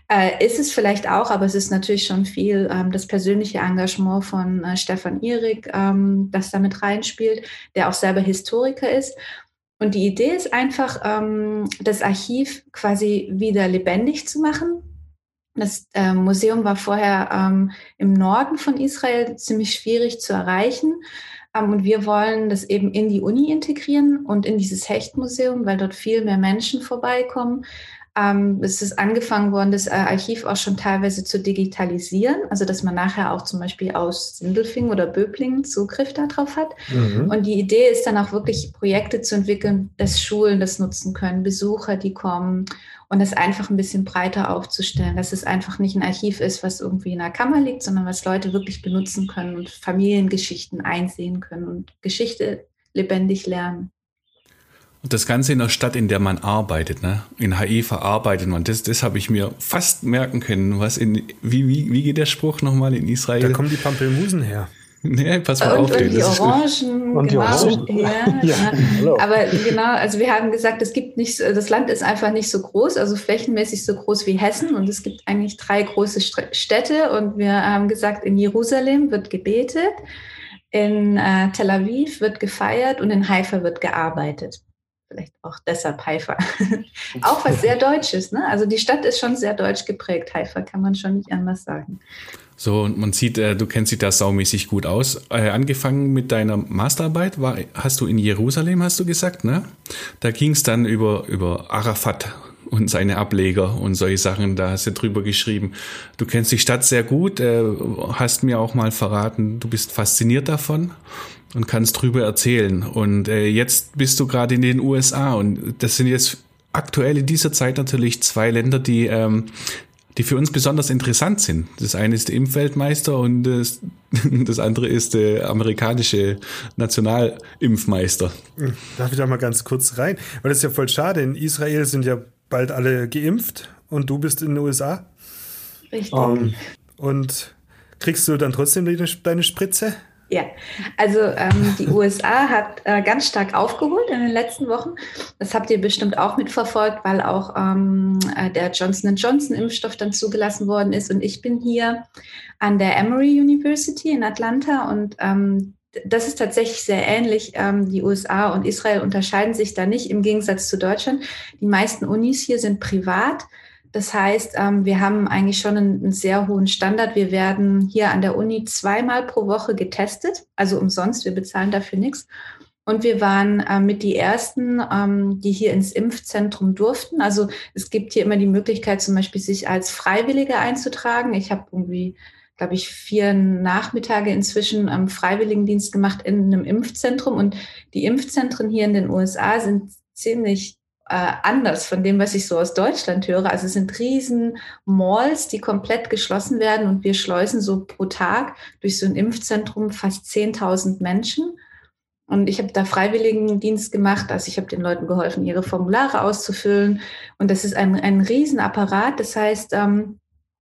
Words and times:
Äh, 0.09 0.45
ist 0.45 0.61
es 0.61 0.73
vielleicht 0.73 1.09
auch, 1.09 1.31
aber 1.33 1.47
es 1.47 1.57
ist 1.57 1.71
natürlich 1.71 2.07
schon 2.07 2.25
viel 2.27 2.69
ähm, 2.71 2.93
das 2.93 3.09
persönliche 3.09 3.59
Engagement 3.59 4.25
von 4.25 4.63
äh, 4.63 4.77
Stefan 4.77 5.21
Ihrig, 5.21 5.69
ähm, 5.73 6.29
das 6.31 6.53
damit 6.53 6.81
reinspielt, 6.81 7.45
der 7.75 7.89
auch 7.89 7.93
selber 7.93 8.21
Historiker 8.21 8.91
ist. 8.91 9.17
Und 9.81 9.95
die 9.95 10.07
Idee 10.07 10.31
ist 10.31 10.53
einfach, 10.53 11.01
ähm, 11.05 11.69
das 11.81 12.03
Archiv 12.03 12.65
quasi 12.71 13.29
wieder 13.33 13.67
lebendig 13.67 14.29
zu 14.29 14.41
machen. 14.41 14.83
Das 15.55 15.89
äh, 15.95 16.13
Museum 16.13 16.63
war 16.65 16.77
vorher 16.77 17.29
ähm, 17.33 17.73
im 17.99 18.13
Norden 18.13 18.59
von 18.59 18.77
Israel 18.77 19.37
ziemlich 19.37 19.75
schwierig 19.75 20.21
zu 20.21 20.33
erreichen. 20.33 20.95
Ähm, 21.53 21.73
und 21.73 21.85
wir 21.85 22.07
wollen 22.07 22.49
das 22.49 22.65
eben 22.65 22.93
in 22.93 23.09
die 23.09 23.21
Uni 23.21 23.51
integrieren 23.51 24.25
und 24.25 24.47
in 24.47 24.57
dieses 24.57 24.89
Hechtmuseum, 24.89 25.67
weil 25.67 25.79
dort 25.79 25.95
viel 25.95 26.25
mehr 26.25 26.39
Menschen 26.39 26.81
vorbeikommen 26.81 27.65
Ähm, 28.17 28.61
es 28.63 28.81
ist 28.81 28.99
angefangen 28.99 29.53
worden, 29.53 29.73
das 29.73 29.87
äh, 29.87 29.91
Archiv 29.91 30.45
auch 30.45 30.57
schon 30.57 30.79
teilweise 30.79 31.23
zu 31.23 31.39
digitalisieren, 31.39 32.37
also 32.49 32.65
dass 32.65 32.83
man 32.83 32.95
nachher 32.95 33.33
auch 33.33 33.43
zum 33.43 33.61
Beispiel 33.61 33.93
aus 33.93 34.39
Sindelfingen 34.39 34.91
oder 34.91 35.07
Böblingen 35.07 35.65
Zugriff 35.65 36.15
darauf 36.15 36.57
hat. 36.57 36.71
Mhm. 36.89 37.29
Und 37.31 37.45
die 37.45 37.59
Idee 37.59 37.89
ist 37.93 38.07
dann 38.07 38.17
auch 38.17 38.33
wirklich 38.33 38.73
Projekte 38.73 39.21
zu 39.21 39.35
entwickeln, 39.35 39.91
dass 39.99 40.21
Schulen 40.21 40.61
das 40.61 40.79
nutzen 40.79 41.13
können, 41.13 41.43
Besucher, 41.43 41.99
die 41.99 42.15
kommen 42.15 42.65
und 43.09 43.21
das 43.21 43.35
einfach 43.35 43.69
ein 43.69 43.77
bisschen 43.77 44.05
breiter 44.05 44.51
aufzustellen, 44.51 45.17
dass 45.17 45.33
es 45.33 45.45
einfach 45.45 45.79
nicht 45.79 45.95
ein 45.95 46.03
Archiv 46.03 46.41
ist, 46.41 46.63
was 46.63 46.81
irgendwie 46.81 47.13
in 47.13 47.19
der 47.19 47.31
Kammer 47.31 47.61
liegt, 47.61 47.83
sondern 47.83 48.07
was 48.07 48.25
Leute 48.25 48.55
wirklich 48.55 48.81
benutzen 48.81 49.27
können 49.27 49.57
und 49.57 49.69
Familiengeschichten 49.69 50.81
einsehen 50.81 51.41
können 51.41 51.69
und 51.69 51.93
Geschichte 52.01 52.67
lebendig 52.95 53.47
lernen. 53.47 53.91
Das 55.09 55.27
Ganze 55.27 55.53
in 55.53 55.59
der 55.59 55.69
Stadt, 55.69 55.97
in 55.97 56.09
der 56.09 56.19
man 56.19 56.39
arbeitet, 56.39 57.03
ne? 57.03 57.23
in 57.39 57.59
HE 57.59 57.83
verarbeitet 57.83 58.49
man. 58.49 58.65
Das, 58.65 58.83
das 58.83 59.03
habe 59.03 59.19
ich 59.19 59.31
mir 59.31 59.53
fast 59.59 60.03
merken 60.03 60.41
können. 60.41 60.81
Was 60.81 60.97
in, 60.97 61.23
wie, 61.43 61.69
wie, 61.69 61.93
wie 61.93 62.03
geht 62.03 62.17
der 62.17 62.27
Spruch 62.27 62.63
nochmal 62.63 62.95
in 62.95 63.09
Israel? 63.09 63.43
Da 63.43 63.49
kommen 63.51 63.71
die 63.71 63.77
Pampelmusen 63.77 64.43
her. 64.43 64.69
Nee, 65.09 65.39
pass 65.41 65.61
mal 65.61 65.79
und, 65.79 65.85
auf. 65.85 66.01
Und 66.01 66.11
die 66.11 66.23
Orangen, 66.23 67.17
und 67.17 67.31
die 67.31 67.35
genau. 67.35 67.47
Orangen. 67.47 67.99
Ja, 67.99 68.41
ja. 68.43 68.73
Genau. 68.99 69.19
Aber 69.19 69.45
genau, 69.65 69.95
also 69.95 70.19
wir 70.19 70.33
haben 70.33 70.51
gesagt, 70.51 70.83
es 70.83 70.93
gibt 70.93 71.17
nicht, 71.17 71.39
das 71.41 71.69
Land 71.69 71.91
ist 71.91 72.03
einfach 72.03 72.33
nicht 72.33 72.51
so 72.51 72.61
groß, 72.63 72.97
also 72.97 73.17
flächenmäßig 73.17 73.85
so 73.85 73.95
groß 73.95 74.27
wie 74.27 74.33
Hessen 74.33 74.75
und 74.75 74.89
es 74.89 75.03
gibt 75.03 75.23
eigentlich 75.27 75.57
drei 75.57 75.83
große 75.83 76.21
Städte 76.21 77.11
und 77.11 77.39
wir 77.39 77.53
haben 77.53 77.89
gesagt, 77.89 78.25
in 78.25 78.37
Jerusalem 78.37 79.11
wird 79.11 79.31
gebetet, 79.31 79.93
in 80.71 81.17
äh, 81.17 81.51
Tel 81.53 81.71
Aviv 81.71 82.21
wird 82.21 82.41
gefeiert 82.41 83.01
und 83.01 83.11
in 83.11 83.29
Haifa 83.29 83.63
wird 83.63 83.81
gearbeitet. 83.81 84.61
Vielleicht 85.09 85.33
auch 85.43 85.59
deshalb 85.65 86.05
Haifa. 86.05 86.37
auch 87.23 87.45
was 87.45 87.61
sehr 87.61 87.77
Deutsches, 87.77 88.33
ne? 88.33 88.45
Also 88.49 88.67
die 88.67 88.79
Stadt 88.79 89.05
ist 89.05 89.21
schon 89.21 89.37
sehr 89.37 89.55
deutsch 89.55 89.85
geprägt, 89.85 90.35
Haifa, 90.35 90.63
kann 90.63 90.81
man 90.81 90.95
schon 90.95 91.19
nicht 91.19 91.31
anders 91.31 91.63
sagen. 91.63 92.01
So, 92.57 92.83
und 92.83 92.99
man 92.99 93.13
sieht, 93.13 93.39
äh, 93.39 93.55
du 93.55 93.67
kennst 93.67 93.93
dich 93.93 93.99
da 93.99 94.11
saumäßig 94.11 94.67
gut 94.67 94.87
aus. 94.87 95.21
Äh, 95.31 95.51
angefangen 95.51 96.13
mit 96.13 96.33
deiner 96.33 96.57
Masterarbeit 96.57 97.41
war, 97.41 97.59
hast 97.75 98.01
du 98.01 98.07
in 98.07 98.19
Jerusalem, 98.19 98.83
hast 98.83 98.99
du 98.99 99.05
gesagt, 99.05 99.45
ne? 99.45 99.63
Da 100.21 100.31
ging 100.31 100.53
es 100.53 100.63
dann 100.63 100.87
über, 100.87 101.27
über 101.29 101.71
Arafat 101.71 102.35
und 102.71 102.89
seine 102.89 103.19
Ableger 103.19 103.79
und 103.81 103.95
solche 103.95 104.19
Sachen, 104.19 104.57
da 104.57 104.71
hast 104.71 104.87
du 104.87 104.93
drüber 104.93 105.23
geschrieben. 105.23 105.73
Du 106.17 106.27
kennst 106.27 106.51
die 106.51 106.59
Stadt 106.59 106.85
sehr 106.85 107.05
gut, 107.05 107.39
äh, 107.39 107.63
hast 108.15 108.43
mir 108.43 108.59
auch 108.59 108.75
mal 108.75 108.91
verraten, 108.91 109.61
du 109.61 109.69
bist 109.69 109.93
fasziniert 109.93 110.49
davon 110.49 110.91
und 111.55 111.67
kannst 111.67 112.01
drüber 112.01 112.23
erzählen. 112.23 112.83
Und 112.83 113.29
äh, 113.29 113.47
jetzt 113.47 113.97
bist 113.97 114.19
du 114.21 114.27
gerade 114.27 114.55
in 114.55 114.63
den 114.63 114.81
USA 114.81 115.35
und 115.35 115.77
das 115.79 115.97
sind 115.97 116.07
jetzt 116.07 116.39
aktuell 116.73 117.19
in 117.19 117.27
dieser 117.27 117.53
Zeit 117.53 117.79
natürlich 117.79 118.23
zwei 118.23 118.51
Länder, 118.51 118.79
die 118.79 119.07
ähm, 119.07 119.47
die 120.17 120.23
für 120.23 120.37
uns 120.37 120.51
besonders 120.51 120.89
interessant 120.89 121.41
sind. 121.41 121.69
Das 121.79 121.95
eine 121.95 122.15
ist 122.15 122.29
der 122.29 122.37
Impfweltmeister 122.37 123.19
und 123.19 123.43
das, 123.43 123.81
das 124.25 124.59
andere 124.59 124.89
ist 124.89 125.15
der 125.15 125.51
amerikanische 125.51 126.39
Nationalimpfmeister. 126.77 128.33
Darf 128.97 129.13
ich 129.13 129.19
da 129.19 129.27
mal 129.27 129.37
ganz 129.37 129.65
kurz 129.65 129.99
rein? 129.99 130.17
Weil 130.43 130.51
das 130.51 130.59
ist 130.59 130.65
ja 130.65 130.71
voll 130.71 130.89
schade. 130.89 131.21
In 131.21 131.35
Israel 131.35 131.85
sind 131.85 132.05
ja 132.05 132.19
bald 132.49 132.71
alle 132.71 133.09
geimpft 133.09 133.69
und 133.91 134.09
du 134.09 134.19
bist 134.19 134.41
in 134.41 134.55
den 134.55 134.59
USA. 134.59 135.07
Richtig. 135.93 136.13
Um, 136.13 136.39
ähm, 136.39 136.55
und 136.97 137.55
kriegst 137.99 138.27
du 138.27 138.37
dann 138.39 138.53
trotzdem 138.53 138.87
deine 139.23 139.43
Spritze? 139.43 139.95
Ja, 140.29 140.45
also 140.97 141.21
ähm, 141.21 141.77
die 141.79 141.87
USA 141.93 142.49
hat 142.49 142.83
äh, 142.85 143.03
ganz 143.03 143.29
stark 143.29 143.55
aufgeholt 143.55 144.11
in 144.11 144.21
den 144.21 144.33
letzten 144.33 144.69
Wochen. 144.69 144.95
Das 145.39 145.55
habt 145.55 145.71
ihr 145.71 145.81
bestimmt 145.81 146.19
auch 146.19 146.37
mitverfolgt, 146.37 147.05
weil 147.05 147.21
auch 147.21 147.55
ähm, 147.57 148.19
äh, 148.37 148.51
der 148.51 148.71
Johnson 148.73 149.15
Johnson 149.15 149.57
Impfstoff 149.57 149.97
dann 149.97 150.13
zugelassen 150.13 150.67
worden 150.67 150.93
ist. 150.93 151.13
Und 151.13 151.23
ich 151.23 151.43
bin 151.43 151.61
hier 151.61 152.03
an 152.59 152.79
der 152.79 152.97
Emory 152.97 153.41
University 153.41 154.11
in 154.11 154.25
Atlanta 154.25 154.91
und 154.91 155.17
ähm, 155.21 155.75
das 156.05 156.29
ist 156.29 156.39
tatsächlich 156.39 156.83
sehr 156.83 157.07
ähnlich. 157.07 157.53
Ähm, 157.55 157.89
die 157.89 158.03
USA 158.03 158.53
und 158.53 158.67
Israel 158.67 159.01
unterscheiden 159.01 159.55
sich 159.55 159.75
da 159.75 159.87
nicht 159.87 160.11
im 160.11 160.23
Gegensatz 160.23 160.69
zu 160.69 160.77
Deutschland. 160.77 161.23
Die 161.61 161.67
meisten 161.67 162.05
Unis 162.05 162.43
hier 162.43 162.59
sind 162.59 162.81
privat. 162.81 163.45
Das 163.97 164.13
heißt, 164.13 164.57
ähm, 164.57 164.85
wir 164.85 165.01
haben 165.01 165.27
eigentlich 165.27 165.57
schon 165.57 165.79
einen, 165.79 166.13
sehr 166.13 166.49
hohen 166.49 166.67
Standard. 166.67 167.17
Wir 167.17 167.31
werden 167.31 167.89
hier 167.91 168.11
an 168.11 168.21
der 168.21 168.37
Uni 168.37 168.63
zweimal 168.65 169.27
pro 169.27 169.47
Woche 169.47 169.75
getestet, 169.75 170.47
also 170.55 170.79
umsonst. 170.79 171.25
Wir 171.25 171.33
bezahlen 171.33 171.71
dafür 171.71 171.99
nichts. 171.99 172.27
Und 172.85 173.05
wir 173.05 173.23
waren 173.23 173.61
äh, 173.61 173.81
mit 173.81 174.03
die 174.03 174.15
ersten, 174.15 174.83
ähm, 174.93 175.41
die 175.41 175.51
hier 175.51 175.73
ins 175.73 175.93
Impfzentrum 175.93 176.75
durften. 176.75 177.23
Also 177.23 177.49
es 177.73 177.89
gibt 177.89 178.13
hier 178.13 178.27
immer 178.27 178.37
die 178.37 178.47
Möglichkeit, 178.47 179.01
zum 179.01 179.15
Beispiel 179.15 179.41
sich 179.41 179.67
als 179.67 179.91
Freiwillige 179.91 180.59
einzutragen. 180.59 181.33
Ich 181.33 181.51
habe 181.51 181.65
irgendwie, 181.73 182.17
glaube 182.59 182.75
ich, 182.75 182.91
vier 182.91 183.33
Nachmittage 183.33 184.31
inzwischen 184.31 185.09
Freiwilligendienst 185.09 185.91
gemacht 185.91 186.21
in 186.21 186.53
einem 186.53 186.65
Impfzentrum. 186.65 187.35
Und 187.35 187.57
die 187.95 188.05
Impfzentren 188.05 188.69
hier 188.69 188.85
in 188.85 188.93
den 188.93 189.09
USA 189.09 189.59
sind 189.59 189.91
ziemlich 190.13 190.77
äh, 191.09 191.33
anders 191.43 191.87
von 191.87 192.03
dem, 192.03 192.19
was 192.19 192.35
ich 192.35 192.49
so 192.49 192.59
aus 192.59 192.75
Deutschland 192.75 193.29
höre. 193.29 193.51
Also 193.51 193.67
es 193.67 193.75
sind 193.75 193.99
riesen 193.99 194.59
Malls, 194.85 195.49
die 195.49 195.61
komplett 195.61 196.11
geschlossen 196.11 196.59
werden 196.59 196.89
und 196.89 197.05
wir 197.05 197.15
schleusen 197.15 197.61
so 197.61 197.85
pro 197.85 198.07
Tag 198.07 198.57
durch 198.81 198.99
so 198.99 199.07
ein 199.07 199.15
Impfzentrum 199.15 199.91
fast 199.91 200.27
10.000 200.27 201.03
Menschen. 201.03 201.59
Und 202.29 202.49
ich 202.49 202.59
habe 202.59 202.73
da 202.73 202.85
Freiwilligendienst 202.85 203.93
gemacht, 203.93 204.33
also 204.33 204.49
ich 204.49 204.57
habe 204.57 204.67
den 204.67 204.81
Leuten 204.81 205.07
geholfen, 205.07 205.47
ihre 205.47 205.63
Formulare 205.63 206.23
auszufüllen. 206.23 207.01
Und 207.39 207.53
das 207.53 207.65
ist 207.65 207.77
ein, 207.77 207.95
ein 207.95 208.21
Riesenapparat. 208.21 209.21
Das 209.21 209.37
heißt, 209.37 209.75
ähm, 209.75 210.19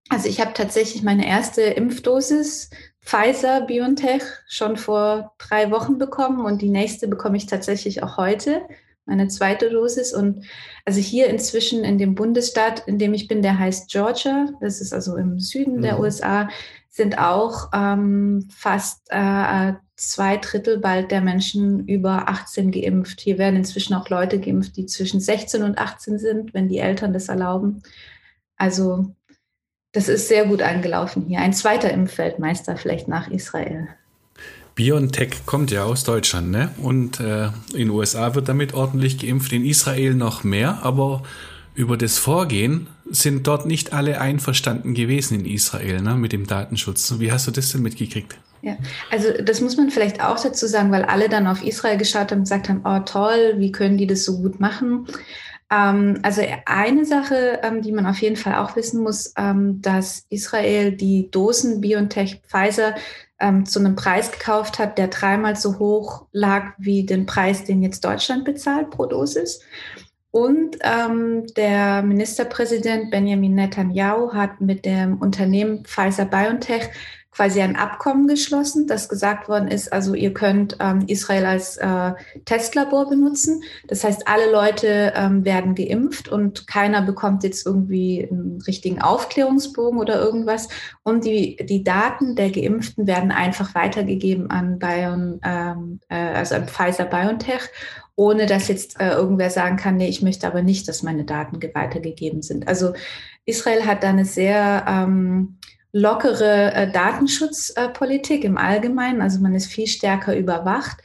also 0.10 0.30
ich 0.30 0.40
habe 0.40 0.54
tatsächlich 0.54 1.02
meine 1.02 1.28
erste 1.28 1.62
Impfdosis 1.62 2.70
Pfizer 3.02 3.62
BioNTech 3.62 4.22
schon 4.48 4.78
vor 4.78 5.34
drei 5.40 5.72
Wochen 5.72 5.98
bekommen 5.98 6.46
und 6.46 6.62
die 6.62 6.70
nächste 6.70 7.08
bekomme 7.08 7.38
ich 7.38 7.48
tatsächlich 7.48 8.04
auch 8.04 8.18
heute 8.18 8.62
meine 9.06 9.28
zweite 9.28 9.70
Dosis. 9.70 10.14
Und 10.14 10.46
also 10.84 11.00
hier 11.00 11.28
inzwischen 11.28 11.84
in 11.84 11.98
dem 11.98 12.16
Bundesstaat, 12.16 12.88
in 12.88 12.98
dem 12.98 13.14
ich 13.14 13.28
bin, 13.28 13.42
der 13.42 13.58
heißt 13.58 13.90
Georgia, 13.90 14.50
das 14.62 14.82
ist 14.82 14.94
also 14.94 15.16
im 15.16 15.40
Süden 15.40 15.78
mhm. 15.78 15.82
der 15.82 16.00
USA, 16.00 16.50
sind 16.90 17.18
auch 17.18 17.72
ähm, 17.74 18.48
fast 18.56 19.08
äh, 19.10 19.74
zwei 19.98 20.38
Drittel 20.38 20.80
bald 20.80 21.12
der 21.12 21.22
Menschen 21.22 21.88
über 21.88 22.30
18 22.30 22.72
geimpft. 22.72 23.22
Hier 23.22 23.38
werden 23.38 23.58
inzwischen 23.58 23.94
auch 23.94 24.10
Leute 24.10 24.40
geimpft, 24.40 24.78
die 24.78 24.86
zwischen 24.86 25.20
16 25.20 25.64
und 25.64 25.78
18 25.78 26.20
sind, 26.20 26.54
wenn 26.54 26.70
die 26.70 26.80
Eltern 26.80 27.14
das 27.14 27.28
erlauben. 27.28 27.84
Also 28.58 29.14
das 29.92 30.10
ist 30.10 30.28
sehr 30.28 30.46
gut 30.46 30.62
angelaufen 30.62 31.26
hier. 31.28 31.40
Ein 31.40 31.54
zweiter 31.54 31.92
Impfweltmeister 31.92 32.76
vielleicht 32.78 33.08
nach 33.08 33.30
Israel. 33.30 33.88
BioNTech 34.76 35.46
kommt 35.46 35.72
ja 35.72 35.86
aus 35.86 36.04
Deutschland, 36.04 36.52
ne? 36.52 36.70
Und 36.78 37.22
äh, 37.22 37.46
in 37.72 37.88
den 37.88 37.90
USA 37.90 38.36
wird 38.36 38.50
damit 38.50 38.74
ordentlich 38.74 39.18
geimpft, 39.18 39.54
in 39.54 39.66
Israel 39.66 40.14
noch 40.14 40.44
mehr, 40.44 40.80
aber 40.84 41.24
über 41.76 41.98
das 41.98 42.18
Vorgehen 42.18 42.88
sind 43.10 43.48
dort 43.48 43.66
nicht 43.66 43.94
alle 43.94 44.20
einverstanden 44.20 44.94
gewesen 44.94 45.40
in 45.40 45.46
Israel, 45.46 46.02
ne, 46.02 46.16
mit 46.16 46.32
dem 46.32 46.48
Datenschutz. 46.48 47.20
Wie 47.20 47.32
hast 47.32 47.48
du 47.48 47.52
das 47.52 47.72
denn 47.72 47.82
mitgekriegt? 47.82 48.38
Ja, 48.62 48.78
also 49.12 49.30
das 49.44 49.62
muss 49.62 49.78
man 49.78 49.92
vielleicht 49.92 50.24
auch 50.24 50.42
dazu 50.42 50.68
sagen, 50.68 50.92
weil 50.92 51.04
alle 51.04 51.30
dann 51.30 51.48
auf 51.48 51.64
Israel 51.64 51.98
geschaut 51.98 52.32
haben 52.32 52.40
und 52.40 52.44
gesagt 52.46 52.68
haben, 52.70 52.82
oh 52.84 53.00
toll, 53.06 53.56
wie 53.58 53.72
können 53.72 53.98
die 53.98 54.08
das 54.08 54.26
so 54.26 54.42
gut 54.42 54.60
machen? 54.60 55.08
Ähm, 55.70 56.20
also 56.24 56.42
eine 56.66 57.06
Sache, 57.06 57.60
ähm, 57.64 57.82
die 57.82 57.92
man 57.92 58.06
auf 58.06 58.22
jeden 58.22 58.38
Fall 58.38 58.56
auch 58.56 58.76
wissen 58.76 59.04
muss, 59.04 59.34
ähm, 59.38 59.82
dass 59.82 60.26
Israel 60.30 60.92
die 60.92 61.30
Dosen 61.30 61.82
BioNTech 61.82 62.42
Pfizer 62.48 62.96
ähm, 63.40 63.66
zu 63.66 63.80
einem 63.80 63.96
Preis 63.96 64.32
gekauft 64.32 64.80
hat, 64.80 64.98
der 64.98 65.08
dreimal 65.08 65.56
so 65.56 65.80
hoch 65.80 66.28
lag 66.32 66.74
wie 66.78 67.06
den 67.06 67.26
Preis, 67.26 67.64
den 67.64 67.82
jetzt 67.82 68.04
Deutschland 68.06 68.46
bezahlt 68.46 68.92
pro 68.92 69.06
Dosis. 69.06 69.62
Und 70.32 70.78
ähm, 70.82 71.48
der 71.56 72.02
Ministerpräsident 72.02 73.10
Benjamin 73.10 73.56
Netanyahu 73.56 74.34
hat 74.34 74.60
mit 74.60 74.86
dem 74.86 75.18
Unternehmen 75.18 75.86
Pfizer 75.86 76.26
BioNTech 76.26 76.90
quasi 77.36 77.62
ein 77.62 77.76
Abkommen 77.76 78.28
geschlossen, 78.28 78.88
das 78.88 79.10
gesagt 79.10 79.50
worden 79.50 79.68
ist, 79.68 79.92
also 79.92 80.14
ihr 80.14 80.34
könnt 80.34 80.78
ähm, 80.80 81.04
Israel 81.08 81.46
als 81.46 81.76
äh, 81.78 82.14
Testlabor 82.46 83.10
benutzen. 83.10 83.62
Das 83.88 84.06
heißt, 84.06 84.28
alle 84.28 84.52
Leute 84.52 85.12
ähm, 85.16 85.44
werden 85.44 85.76
geimpft 85.76 86.30
und 86.30 86.66
keiner 86.66 87.02
bekommt 87.02 87.44
jetzt 87.44 87.66
irgendwie 87.66 88.26
einen 88.30 88.62
richtigen 88.66 89.02
Aufklärungsbogen 89.02 90.00
oder 90.00 90.20
irgendwas. 90.20 90.70
Und 91.04 91.26
die, 91.26 91.58
die 91.58 91.84
Daten 91.84 92.36
der 92.36 92.52
Geimpften 92.52 93.06
werden 93.06 93.32
einfach 93.32 93.76
weitergegeben 93.76 94.50
an 94.50 94.80
Bion, 94.80 95.42
ähm, 95.44 96.00
äh, 96.08 96.16
also 96.16 96.56
an 96.56 96.68
Pfizer 96.68 97.06
BioNTech 97.06 97.70
ohne 98.18 98.46
dass 98.46 98.70
jetzt 98.70 98.98
äh, 99.02 99.10
irgendwer 99.10 99.50
sagen 99.50 99.76
kann, 99.76 99.98
nee, 99.98 100.08
ich 100.08 100.22
möchte 100.22 100.48
aber 100.48 100.62
nicht, 100.62 100.88
dass 100.88 101.04
meine 101.04 101.26
Daten 101.26 101.60
weitergegeben 101.74 102.42
sind. 102.42 102.66
Also 102.66 102.94
Israel 103.44 103.86
hat 103.86 104.04
da 104.04 104.10
eine 104.10 104.24
sehr 104.24 104.86
ähm, 104.88 105.58
lockere 105.96 106.74
äh, 106.74 106.92
Datenschutzpolitik 106.92 108.44
im 108.44 108.58
Allgemeinen. 108.58 109.22
Also 109.22 109.40
man 109.40 109.56
ist 109.56 109.68
viel 109.68 109.88
stärker 109.88 110.36
überwacht. 110.36 110.98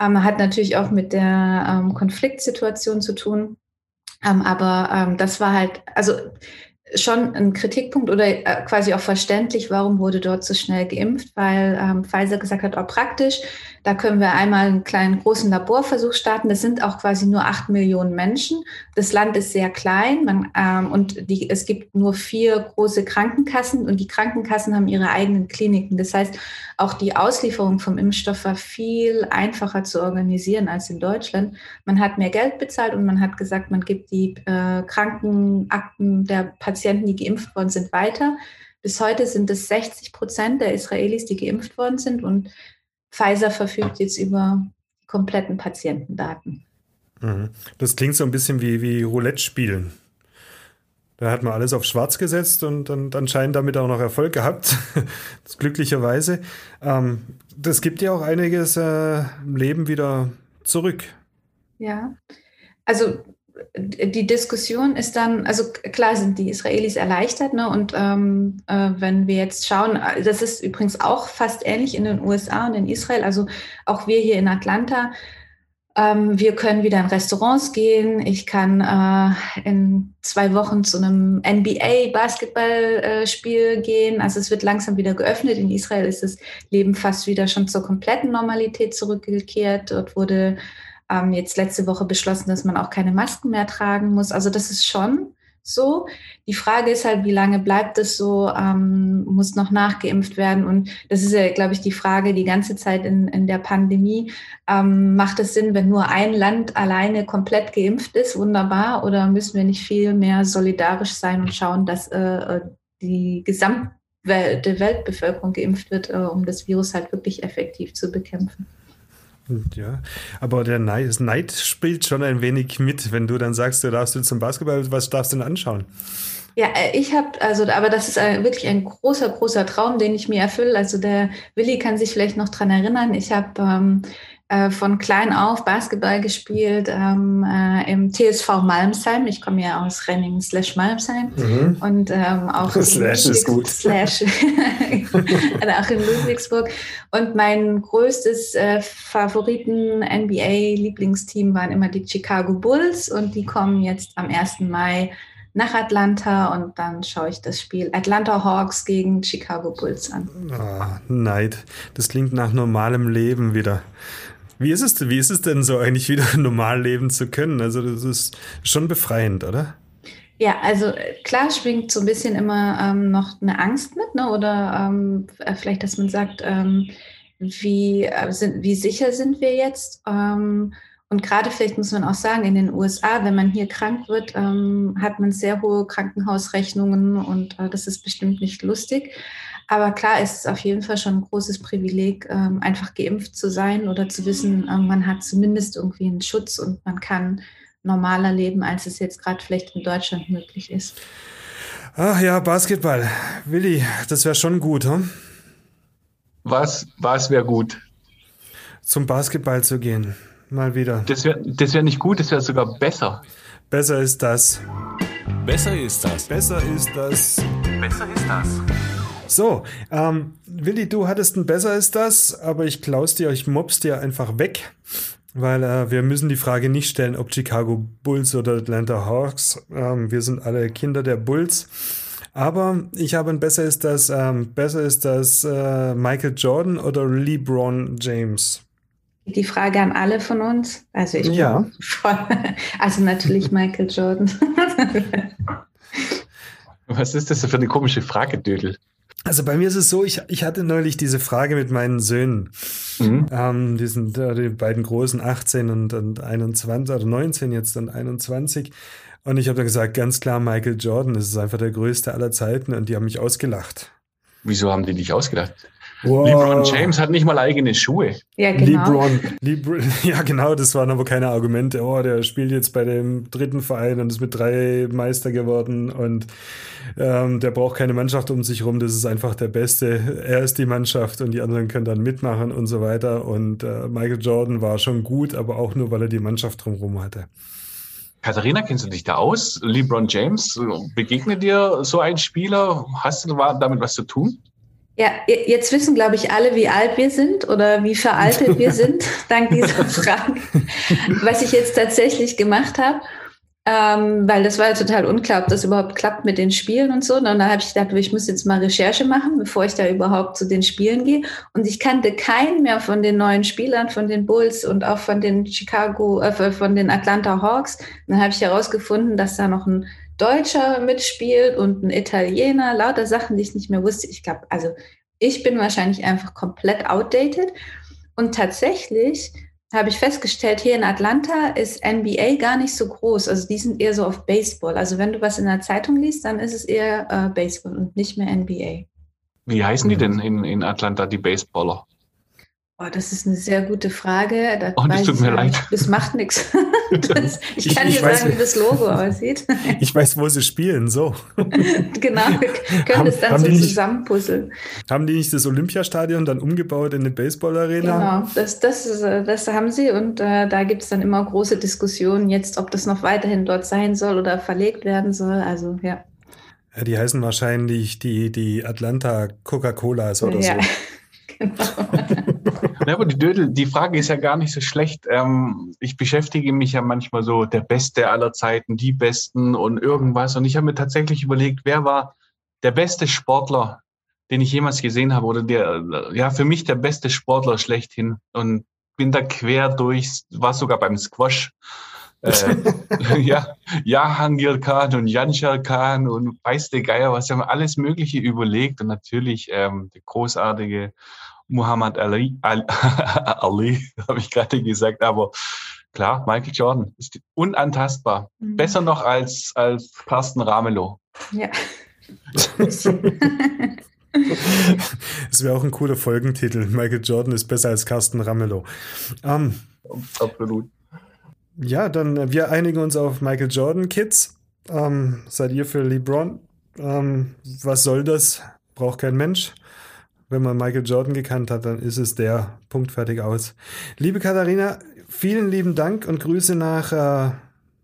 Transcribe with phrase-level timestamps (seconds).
[0.00, 3.58] Ähm, hat natürlich auch mit der ähm, Konfliktsituation zu tun.
[4.24, 6.14] Ähm, aber ähm, das war halt, also
[6.94, 11.78] schon ein Kritikpunkt oder äh, quasi auch verständlich, warum wurde dort so schnell geimpft, weil
[11.80, 13.40] ähm, Pfizer gesagt hat, auch praktisch,
[13.82, 16.48] da können wir einmal einen kleinen großen Laborversuch starten.
[16.48, 18.62] Das sind auch quasi nur acht Millionen Menschen.
[18.94, 23.88] Das Land ist sehr klein man, ähm, und die, es gibt nur vier große Krankenkassen
[23.88, 25.96] und die Krankenkassen haben ihre eigenen Kliniken.
[25.96, 26.34] Das heißt,
[26.80, 31.56] auch die Auslieferung vom Impfstoff war viel einfacher zu organisieren als in Deutschland.
[31.84, 36.54] Man hat mehr Geld bezahlt und man hat gesagt, man gibt die äh, Krankenakten der
[36.58, 38.36] Patienten, die geimpft worden sind, weiter.
[38.82, 42.50] Bis heute sind es 60 Prozent der Israelis, die geimpft worden sind und
[43.10, 44.66] Pfizer verfügt jetzt über
[45.06, 46.64] kompletten Patientendaten.
[47.20, 47.50] Mhm.
[47.78, 49.92] Das klingt so ein bisschen wie, wie Roulette spielen.
[51.20, 54.78] Da hat man alles auf schwarz gesetzt und dann anscheinend damit auch noch Erfolg gehabt.
[55.58, 56.40] glücklicherweise.
[56.80, 57.20] Ähm,
[57.56, 60.30] das gibt ja auch einiges äh, Leben wieder
[60.64, 61.04] zurück.
[61.78, 62.14] Ja,
[62.86, 63.18] also
[63.76, 67.68] die Diskussion ist dann, also klar sind die Israelis erleichtert, ne?
[67.68, 72.20] Und ähm, äh, wenn wir jetzt schauen, das ist übrigens auch fast ähnlich in den
[72.20, 73.46] USA und in Israel, also
[73.84, 75.12] auch wir hier in Atlanta,
[75.96, 78.24] wir können wieder in Restaurants gehen.
[78.24, 79.30] Ich kann äh,
[79.68, 84.20] in zwei Wochen zu einem NBA-Basketballspiel äh, gehen.
[84.20, 85.58] Also es wird langsam wieder geöffnet.
[85.58, 86.38] In Israel ist das
[86.70, 89.90] Leben fast wieder schon zur kompletten Normalität zurückgekehrt.
[89.90, 90.58] Dort wurde
[91.10, 94.30] ähm, jetzt letzte Woche beschlossen, dass man auch keine Masken mehr tragen muss.
[94.30, 96.06] Also das ist schon so.
[96.46, 100.64] Die Frage ist halt, wie lange bleibt es so, ähm, muss noch nachgeimpft werden.
[100.64, 104.32] Und das ist ja, glaube ich, die Frage die ganze Zeit in, in der Pandemie.
[104.68, 108.36] Ähm, macht es Sinn, wenn nur ein Land alleine komplett geimpft ist?
[108.36, 109.04] Wunderbar.
[109.04, 112.60] Oder müssen wir nicht viel mehr solidarisch sein und schauen, dass äh, äh
[113.02, 113.94] die gesamte
[114.24, 118.66] Weltbevölkerung geimpft wird, äh, um das Virus halt wirklich effektiv zu bekämpfen?
[119.74, 120.02] Ja,
[120.40, 124.22] aber der Neid, spielt schon ein wenig mit, wenn du dann sagst, du darfst du
[124.22, 125.84] zum Basketball, was darfst du denn anschauen?
[126.56, 130.28] Ja, äh, ich habe, also, aber das ist wirklich ein großer, großer Traum, den ich
[130.28, 130.76] mir erfülle.
[130.76, 133.14] Also der Willi kann sich vielleicht noch dran erinnern.
[133.14, 134.02] Ich habe ähm,
[134.50, 139.28] äh, von klein auf Basketball gespielt ähm, äh, im TSV Malmsheim.
[139.28, 141.76] Ich komme ja aus Renning slash Malmsheim mhm.
[141.78, 143.68] und ähm, auch slash ist gut.
[143.68, 144.24] Slash
[145.12, 146.68] auch in Ludwigsburg.
[147.12, 153.82] Und mein größtes äh, Favoriten NBA Lieblingsteam waren immer die Chicago Bulls und die kommen
[153.82, 154.60] jetzt am 1.
[154.62, 155.12] Mai
[155.54, 160.28] nach Atlanta und dann schaue ich das Spiel Atlanta Hawks gegen Chicago Bulls an.
[160.50, 161.58] Oh, Neid.
[161.94, 163.82] Das klingt nach normalem Leben wieder.
[164.60, 167.62] Wie ist es, wie ist es denn so eigentlich wieder normal leben zu können?
[167.62, 169.74] Also das ist schon befreiend, oder?
[170.38, 174.30] Ja, also äh, klar schwingt so ein bisschen immer ähm, noch eine Angst mit, ne?
[174.30, 176.90] Oder ähm, äh, vielleicht, dass man sagt, ähm,
[177.38, 180.02] wie, äh, sind, wie sicher sind wir jetzt?
[180.06, 180.74] Ähm,
[181.08, 184.34] und gerade vielleicht muss man auch sagen, in den USA, wenn man hier krank wird,
[184.36, 189.10] ähm, hat man sehr hohe Krankenhausrechnungen und äh, das ist bestimmt nicht lustig.
[189.70, 193.48] Aber klar ist es auf jeden Fall schon ein großes Privileg, ähm, einfach geimpft zu
[193.48, 197.40] sein oder zu wissen, ähm, man hat zumindest irgendwie einen Schutz und man kann
[197.84, 201.00] normaler leben, als es jetzt gerade vielleicht in Deutschland möglich ist.
[201.94, 203.08] Ach ja, Basketball.
[203.44, 205.08] Willi, das wäre schon gut, hm?
[206.42, 207.80] Was, was wäre gut?
[208.82, 210.16] Zum Basketball zu gehen.
[210.48, 211.04] Mal wieder.
[211.06, 213.22] Das wäre das wär nicht gut, das wäre sogar besser.
[213.70, 214.60] Besser ist das.
[215.46, 216.24] Besser ist das.
[216.24, 217.36] Besser ist das.
[217.80, 218.89] Besser ist das.
[219.30, 219.62] So,
[219.92, 224.00] ähm, Willi, du hattest ein besser ist das, aber ich klaus dir, ich mobs dir
[224.00, 224.72] einfach weg,
[225.34, 229.64] weil äh, wir müssen die Frage nicht stellen, ob Chicago Bulls oder Atlanta Hawks.
[229.72, 231.68] Ähm, wir sind alle Kinder der Bulls.
[232.32, 237.06] Aber ich habe ein besser ist das, ähm, besser ist das äh, Michael Jordan oder
[237.06, 238.62] LeBron James.
[239.26, 240.86] Die Frage an alle von uns.
[240.92, 241.66] Also ich ja.
[241.80, 242.18] Voll,
[242.80, 244.28] also natürlich Michael Jordan.
[246.88, 248.76] Was ist das für eine komische Frage, Dödel?
[249.24, 252.50] Also bei mir ist es so, ich, ich hatte neulich diese Frage mit meinen Söhnen.
[252.98, 253.26] Mhm.
[253.30, 257.90] Ähm, die sind äh, die beiden großen 18 und, und 21 oder 19 jetzt und
[257.90, 258.72] 21.
[259.24, 262.30] Und ich habe dann gesagt, ganz klar, Michael Jordan, das ist einfach der größte aller
[262.30, 263.92] Zeiten und die haben mich ausgelacht.
[264.42, 265.54] Wieso haben die dich ausgelacht?
[266.02, 266.26] Wow.
[266.26, 268.16] LeBron James hat nicht mal eigene Schuhe.
[268.36, 268.84] Ja, genau.
[268.84, 271.82] LeBron, LeBron, ja, genau, das waren aber keine Argumente.
[271.82, 276.26] Oh, der spielt jetzt bei dem dritten Verein und ist mit drei Meister geworden und
[276.96, 278.80] ähm, der braucht keine Mannschaft um sich rum.
[278.80, 280.24] Das ist einfach der Beste.
[280.26, 283.26] Er ist die Mannschaft und die anderen können dann mitmachen und so weiter.
[283.26, 287.02] Und äh, Michael Jordan war schon gut, aber auch nur, weil er die Mannschaft drumherum
[287.02, 287.26] hatte.
[288.22, 289.60] Katharina, kennst du dich da aus?
[289.62, 290.58] LeBron James,
[290.94, 292.84] begegnet dir so ein Spieler?
[293.02, 294.38] Hast du damit was zu tun?
[295.00, 299.02] Ja, jetzt wissen, glaube ich, alle, wie alt wir sind oder wie veraltet wir sind,
[299.30, 300.34] dank dieser Frage.
[301.22, 303.00] Was ich jetzt tatsächlich gemacht habe,
[303.64, 307.02] ähm, weil das war ja total unklar, ob das überhaupt klappt mit den Spielen und
[307.02, 307.14] so.
[307.14, 310.36] Und dann habe ich gedacht, ich muss jetzt mal Recherche machen, bevor ich da überhaupt
[310.36, 311.22] zu den Spielen gehe.
[311.54, 315.22] Und ich kannte keinen mehr von den neuen Spielern, von den Bulls und auch von
[315.22, 317.76] den Chicago, äh, von den Atlanta Hawks.
[317.76, 319.86] Und dann habe ich herausgefunden, dass da noch ein
[320.20, 324.06] Deutscher mitspielt und ein Italiener, lauter Sachen, die ich nicht mehr wusste.
[324.08, 324.70] Ich glaube, also
[325.18, 327.52] ich bin wahrscheinlich einfach komplett outdated.
[328.16, 329.32] Und tatsächlich
[329.72, 333.28] habe ich festgestellt, hier in Atlanta ist NBA gar nicht so groß.
[333.28, 334.76] Also die sind eher so auf Baseball.
[334.76, 337.96] Also wenn du was in der Zeitung liest, dann ist es eher äh, Baseball und
[337.96, 338.84] nicht mehr NBA.
[339.46, 341.86] Wie heißen die denn in, in Atlanta, die Baseballer?
[342.82, 344.56] Oh, das ist eine sehr gute Frage.
[344.58, 345.54] Das oh, das tut mir leid.
[345.70, 346.50] Das macht nichts.
[347.56, 349.46] ich kann ich, dir weiß, sagen, wie das Logo aussieht.
[349.80, 351.14] Ich weiß, wo sie spielen, so.
[351.36, 354.52] genau, wir können haben, das dann so zusammenpuzzeln.
[354.90, 358.20] Haben die nicht das Olympiastadion dann umgebaut in eine Baseballarena?
[358.22, 362.30] Genau, das, das, das haben sie und äh, da gibt es dann immer große Diskussionen
[362.30, 365.34] jetzt, ob das noch weiterhin dort sein soll oder verlegt werden soll.
[365.34, 366.02] Also, ja.
[366.74, 370.54] ja die heißen wahrscheinlich die, die Atlanta Coca-Colas oder ja.
[370.54, 370.68] so.
[371.38, 372.29] genau.
[372.86, 375.06] Ja, aber die Dödel, die Frage ist ja gar nicht so schlecht.
[375.08, 380.36] Ähm, ich beschäftige mich ja manchmal so der Beste aller Zeiten, die Besten und irgendwas.
[380.36, 382.16] Und ich habe mir tatsächlich überlegt, wer war
[382.62, 383.80] der beste Sportler,
[384.30, 388.16] den ich jemals gesehen habe oder der, ja, für mich der beste Sportler schlechthin.
[388.32, 388.64] Und
[388.96, 391.52] bin da quer durch, war sogar beim Squash.
[392.22, 392.54] äh,
[393.18, 393.46] ja,
[393.84, 398.88] Jahangir Khan und Janshar Khan und weiß der Geier was, haben alles Mögliche überlegt und
[398.88, 400.92] natürlich ähm, der großartige
[401.50, 405.30] Muhammad Ali, Ali, Ali habe ich gerade gesagt, aber
[405.92, 408.30] klar, Michael Jordan ist unantastbar.
[408.38, 408.56] Mhm.
[408.56, 410.98] Besser noch als, als Carsten Ramelow.
[411.32, 411.50] Ja.
[412.58, 412.84] das
[415.42, 416.66] wäre auch ein cooler Folgentitel.
[416.66, 418.64] Michael Jordan ist besser als Carsten Ramelow.
[419.22, 419.54] Um, ähm,
[420.18, 420.68] Absolut.
[421.56, 424.36] Ja, dann äh, wir einigen uns auf Michael Jordan, Kids.
[424.68, 426.40] Ähm, seid ihr für LeBron?
[426.78, 428.42] Ähm, was soll das?
[428.74, 429.52] Braucht kein Mensch
[430.30, 432.58] wenn man Michael Jordan gekannt hat, dann ist es der.
[432.68, 433.54] Punkt fertig aus.
[433.98, 437.32] Liebe Katharina, vielen lieben Dank und Grüße nach äh,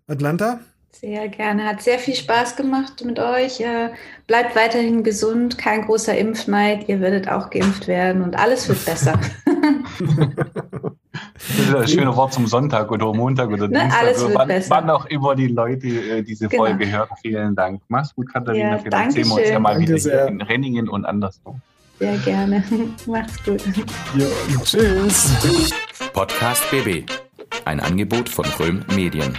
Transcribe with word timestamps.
Atlanta. 0.07 0.61
Sehr 0.93 1.29
gerne. 1.29 1.65
Hat 1.65 1.83
sehr 1.83 1.99
viel 1.99 2.15
Spaß 2.15 2.57
gemacht 2.57 3.05
mit 3.05 3.19
euch. 3.19 3.61
Äh, 3.61 3.91
bleibt 4.27 4.57
weiterhin 4.57 5.03
gesund, 5.03 5.59
kein 5.59 5.83
großer 5.83 6.17
Impfneid. 6.17 6.89
Ihr 6.89 7.01
werdet 7.01 7.29
auch 7.29 7.51
geimpft 7.51 7.87
werden 7.89 8.23
und 8.23 8.39
alles 8.39 8.69
wird 8.69 8.83
besser. 8.85 9.21
Das 11.39 11.59
ist 11.59 11.75
ein 11.75 11.89
schönes 11.89 12.17
Wort 12.17 12.33
zum 12.33 12.47
Sonntag 12.47 12.91
oder 12.91 13.13
Montag 13.13 13.49
oder 13.49 13.69
ne, 13.69 13.81
Dienstag. 13.81 14.03
Alles 14.03 14.21
wird 14.21 14.35
wann, 14.35 14.49
besser. 14.49 14.71
wann 14.71 14.91
auch 14.91 15.07
immer 15.07 15.35
die 15.35 15.49
Leute 15.49 15.87
äh, 15.87 16.23
diese 16.23 16.49
genau. 16.49 16.65
Folge 16.65 16.91
hören. 16.91 17.09
Vielen 17.23 17.55
Dank. 17.55 17.83
Mach's 17.89 18.15
gut, 18.15 18.33
Katharina. 18.33 18.77
Ja, 18.77 18.79
Vielleicht 18.79 19.13
sehen 19.13 19.29
wir 19.29 19.35
uns 19.35 19.49
ja 19.49 19.59
mal 19.59 19.79
wieder 19.79 19.97
hier 19.97 20.27
in 20.27 20.41
Renningen 20.43 20.89
und 20.89 21.05
anderswo. 21.05 21.57
Sehr 21.99 22.19
gerne. 22.19 22.63
Macht's 23.07 23.43
gut. 23.45 23.63
Ja, 24.17 24.27
tschüss. 24.63 25.33
Podcast 26.13 26.71
BB. 26.71 27.11
Ein 27.65 27.81
Angebot 27.81 28.29
von 28.29 28.45
Röhm 28.59 28.85
Medien. 28.95 29.39